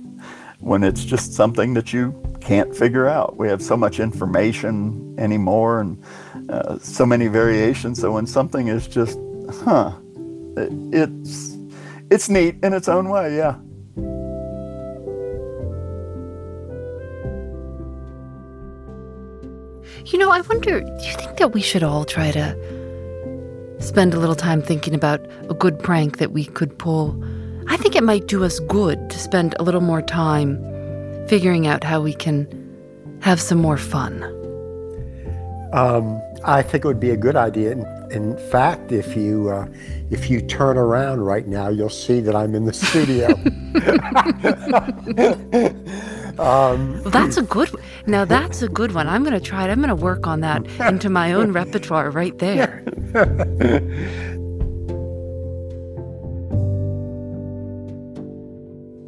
When 0.59 0.83
it's 0.83 1.03
just 1.03 1.33
something 1.33 1.73
that 1.73 1.91
you 1.91 2.13
can't 2.43 2.75
figure 2.75 3.07
out. 3.07 3.37
We 3.37 3.47
have 3.47 3.61
so 3.61 3.77
much 3.77 3.99
information 3.99 5.15
anymore 5.17 5.79
and 5.79 6.03
uh, 6.49 6.77
so 6.79 7.05
many 7.05 7.27
variations. 7.27 7.99
So 7.99 8.11
when 8.11 8.27
something 8.27 8.67
is 8.67 8.87
just, 8.87 9.17
huh, 9.63 9.93
it, 10.57 10.71
it's 10.93 11.57
it's 12.11 12.29
neat 12.29 12.55
in 12.61 12.73
its 12.73 12.87
own 12.87 13.09
way, 13.09 13.35
yeah. 13.35 13.55
You 20.05 20.19
know, 20.19 20.29
I 20.29 20.41
wonder, 20.41 20.81
do 20.81 21.05
you 21.05 21.13
think 21.13 21.37
that 21.37 21.53
we 21.53 21.61
should 21.61 21.81
all 21.81 22.03
try 22.03 22.29
to 22.31 23.77
spend 23.79 24.13
a 24.13 24.19
little 24.19 24.35
time 24.35 24.61
thinking 24.61 24.93
about 24.93 25.25
a 25.49 25.53
good 25.53 25.79
prank 25.79 26.17
that 26.17 26.33
we 26.33 26.45
could 26.45 26.77
pull? 26.77 27.13
I 27.67 27.77
think 27.77 27.95
it 27.95 28.03
might 28.03 28.27
do 28.27 28.43
us 28.43 28.59
good 28.59 29.09
to 29.09 29.19
spend 29.19 29.55
a 29.59 29.63
little 29.63 29.81
more 29.81 30.01
time 30.01 30.57
figuring 31.27 31.67
out 31.67 31.83
how 31.83 32.01
we 32.01 32.13
can 32.13 32.47
have 33.21 33.39
some 33.39 33.57
more 33.57 33.77
fun. 33.77 34.23
Um, 35.73 36.21
I 36.43 36.61
think 36.61 36.83
it 36.83 36.87
would 36.87 36.99
be 36.99 37.11
a 37.11 37.17
good 37.17 37.35
idea. 37.35 37.71
In, 37.71 37.85
in 38.11 38.37
fact, 38.49 38.91
if 38.91 39.15
you 39.15 39.49
uh, 39.49 39.67
if 40.11 40.29
you 40.29 40.41
turn 40.41 40.77
around 40.77 41.21
right 41.21 41.47
now, 41.47 41.69
you'll 41.69 41.89
see 41.89 42.19
that 42.19 42.35
I'm 42.35 42.53
in 42.53 42.65
the 42.65 42.73
studio. 42.73 43.27
Um, 46.39 46.99
well, 47.03 47.11
that's 47.11 47.37
a 47.37 47.43
good. 47.43 47.69
Now 48.07 48.25
that's 48.25 48.61
a 48.63 48.67
good 48.67 48.93
one. 48.93 49.07
I'm 49.07 49.23
going 49.23 49.39
to 49.39 49.39
try 49.39 49.65
it. 49.65 49.69
I'm 49.69 49.79
going 49.79 49.89
to 49.89 49.95
work 49.95 50.25
on 50.25 50.41
that 50.41 50.65
into 50.79 51.09
my 51.09 51.33
own 51.33 51.51
repertoire 51.51 52.09
right 52.09 52.37
there. 52.39 52.83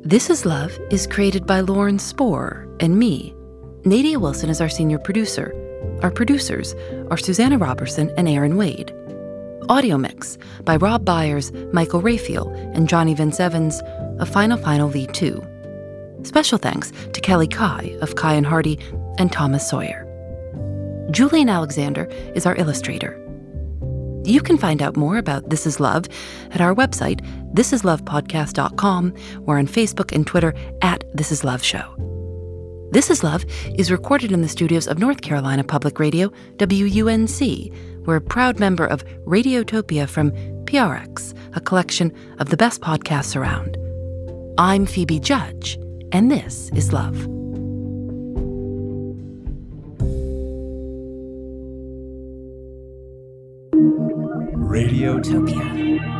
This 0.05 0.29
is 0.29 0.45
Love 0.45 0.77
is 0.91 1.07
created 1.07 1.47
by 1.47 1.61
Lauren 1.61 1.97
Spohr 1.97 2.67
and 2.79 2.99
me. 2.99 3.33
Nadia 3.85 4.19
Wilson 4.19 4.51
is 4.51 4.61
our 4.61 4.69
senior 4.69 4.99
producer. 4.99 5.51
Our 6.03 6.11
producers 6.11 6.75
are 7.09 7.17
Susanna 7.17 7.57
Robertson 7.57 8.11
and 8.15 8.29
Aaron 8.29 8.55
Wade. 8.55 8.93
Audio 9.67 9.97
mix 9.97 10.37
by 10.63 10.75
Rob 10.75 11.05
Byers, 11.05 11.51
Michael 11.73 12.03
Raphael, 12.03 12.49
and 12.75 12.87
Johnny 12.87 13.15
Vince 13.15 13.39
Evans 13.39 13.81
of 14.19 14.29
Final 14.29 14.59
Final 14.59 14.91
V2. 14.91 16.27
Special 16.27 16.59
thanks 16.59 16.91
to 17.13 17.19
Kelly 17.19 17.47
Kai 17.47 17.97
of 18.01 18.13
Kai 18.13 18.35
and 18.35 18.45
Hardy 18.45 18.77
and 19.17 19.31
Thomas 19.31 19.67
Sawyer. 19.67 20.03
Julian 21.09 21.49
Alexander 21.49 22.05
is 22.35 22.45
our 22.45 22.55
illustrator. 22.57 23.19
You 24.25 24.41
can 24.41 24.57
find 24.57 24.81
out 24.81 24.97
more 24.97 25.17
about 25.17 25.49
This 25.49 25.65
Is 25.65 25.79
Love 25.79 26.05
at 26.51 26.61
our 26.61 26.73
website, 26.73 27.21
thisislovepodcast.com, 27.53 29.13
or 29.45 29.57
on 29.57 29.67
Facebook 29.67 30.11
and 30.13 30.25
Twitter 30.25 30.53
at 30.81 31.03
This 31.13 31.31
Is 31.31 31.43
Love 31.43 31.63
Show. 31.63 31.95
This 32.91 33.09
Is 33.09 33.23
Love 33.23 33.45
is 33.75 33.91
recorded 33.91 34.31
in 34.31 34.41
the 34.41 34.49
studios 34.49 34.87
of 34.87 34.99
North 34.99 35.21
Carolina 35.21 35.63
Public 35.63 35.99
Radio, 35.99 36.31
WUNC. 36.57 37.73
We're 38.05 38.17
a 38.17 38.21
proud 38.21 38.59
member 38.59 38.85
of 38.85 39.05
Radiotopia 39.25 40.07
from 40.07 40.31
PRX, 40.65 41.35
a 41.55 41.61
collection 41.61 42.13
of 42.39 42.49
the 42.49 42.57
best 42.57 42.81
podcasts 42.81 43.35
around. 43.35 43.77
I'm 44.57 44.85
Phoebe 44.85 45.19
Judge 45.19 45.77
and 46.15 46.31
this 46.31 46.69
is 46.73 46.93
love. 46.93 47.44
Radiotopia. 54.75 56.14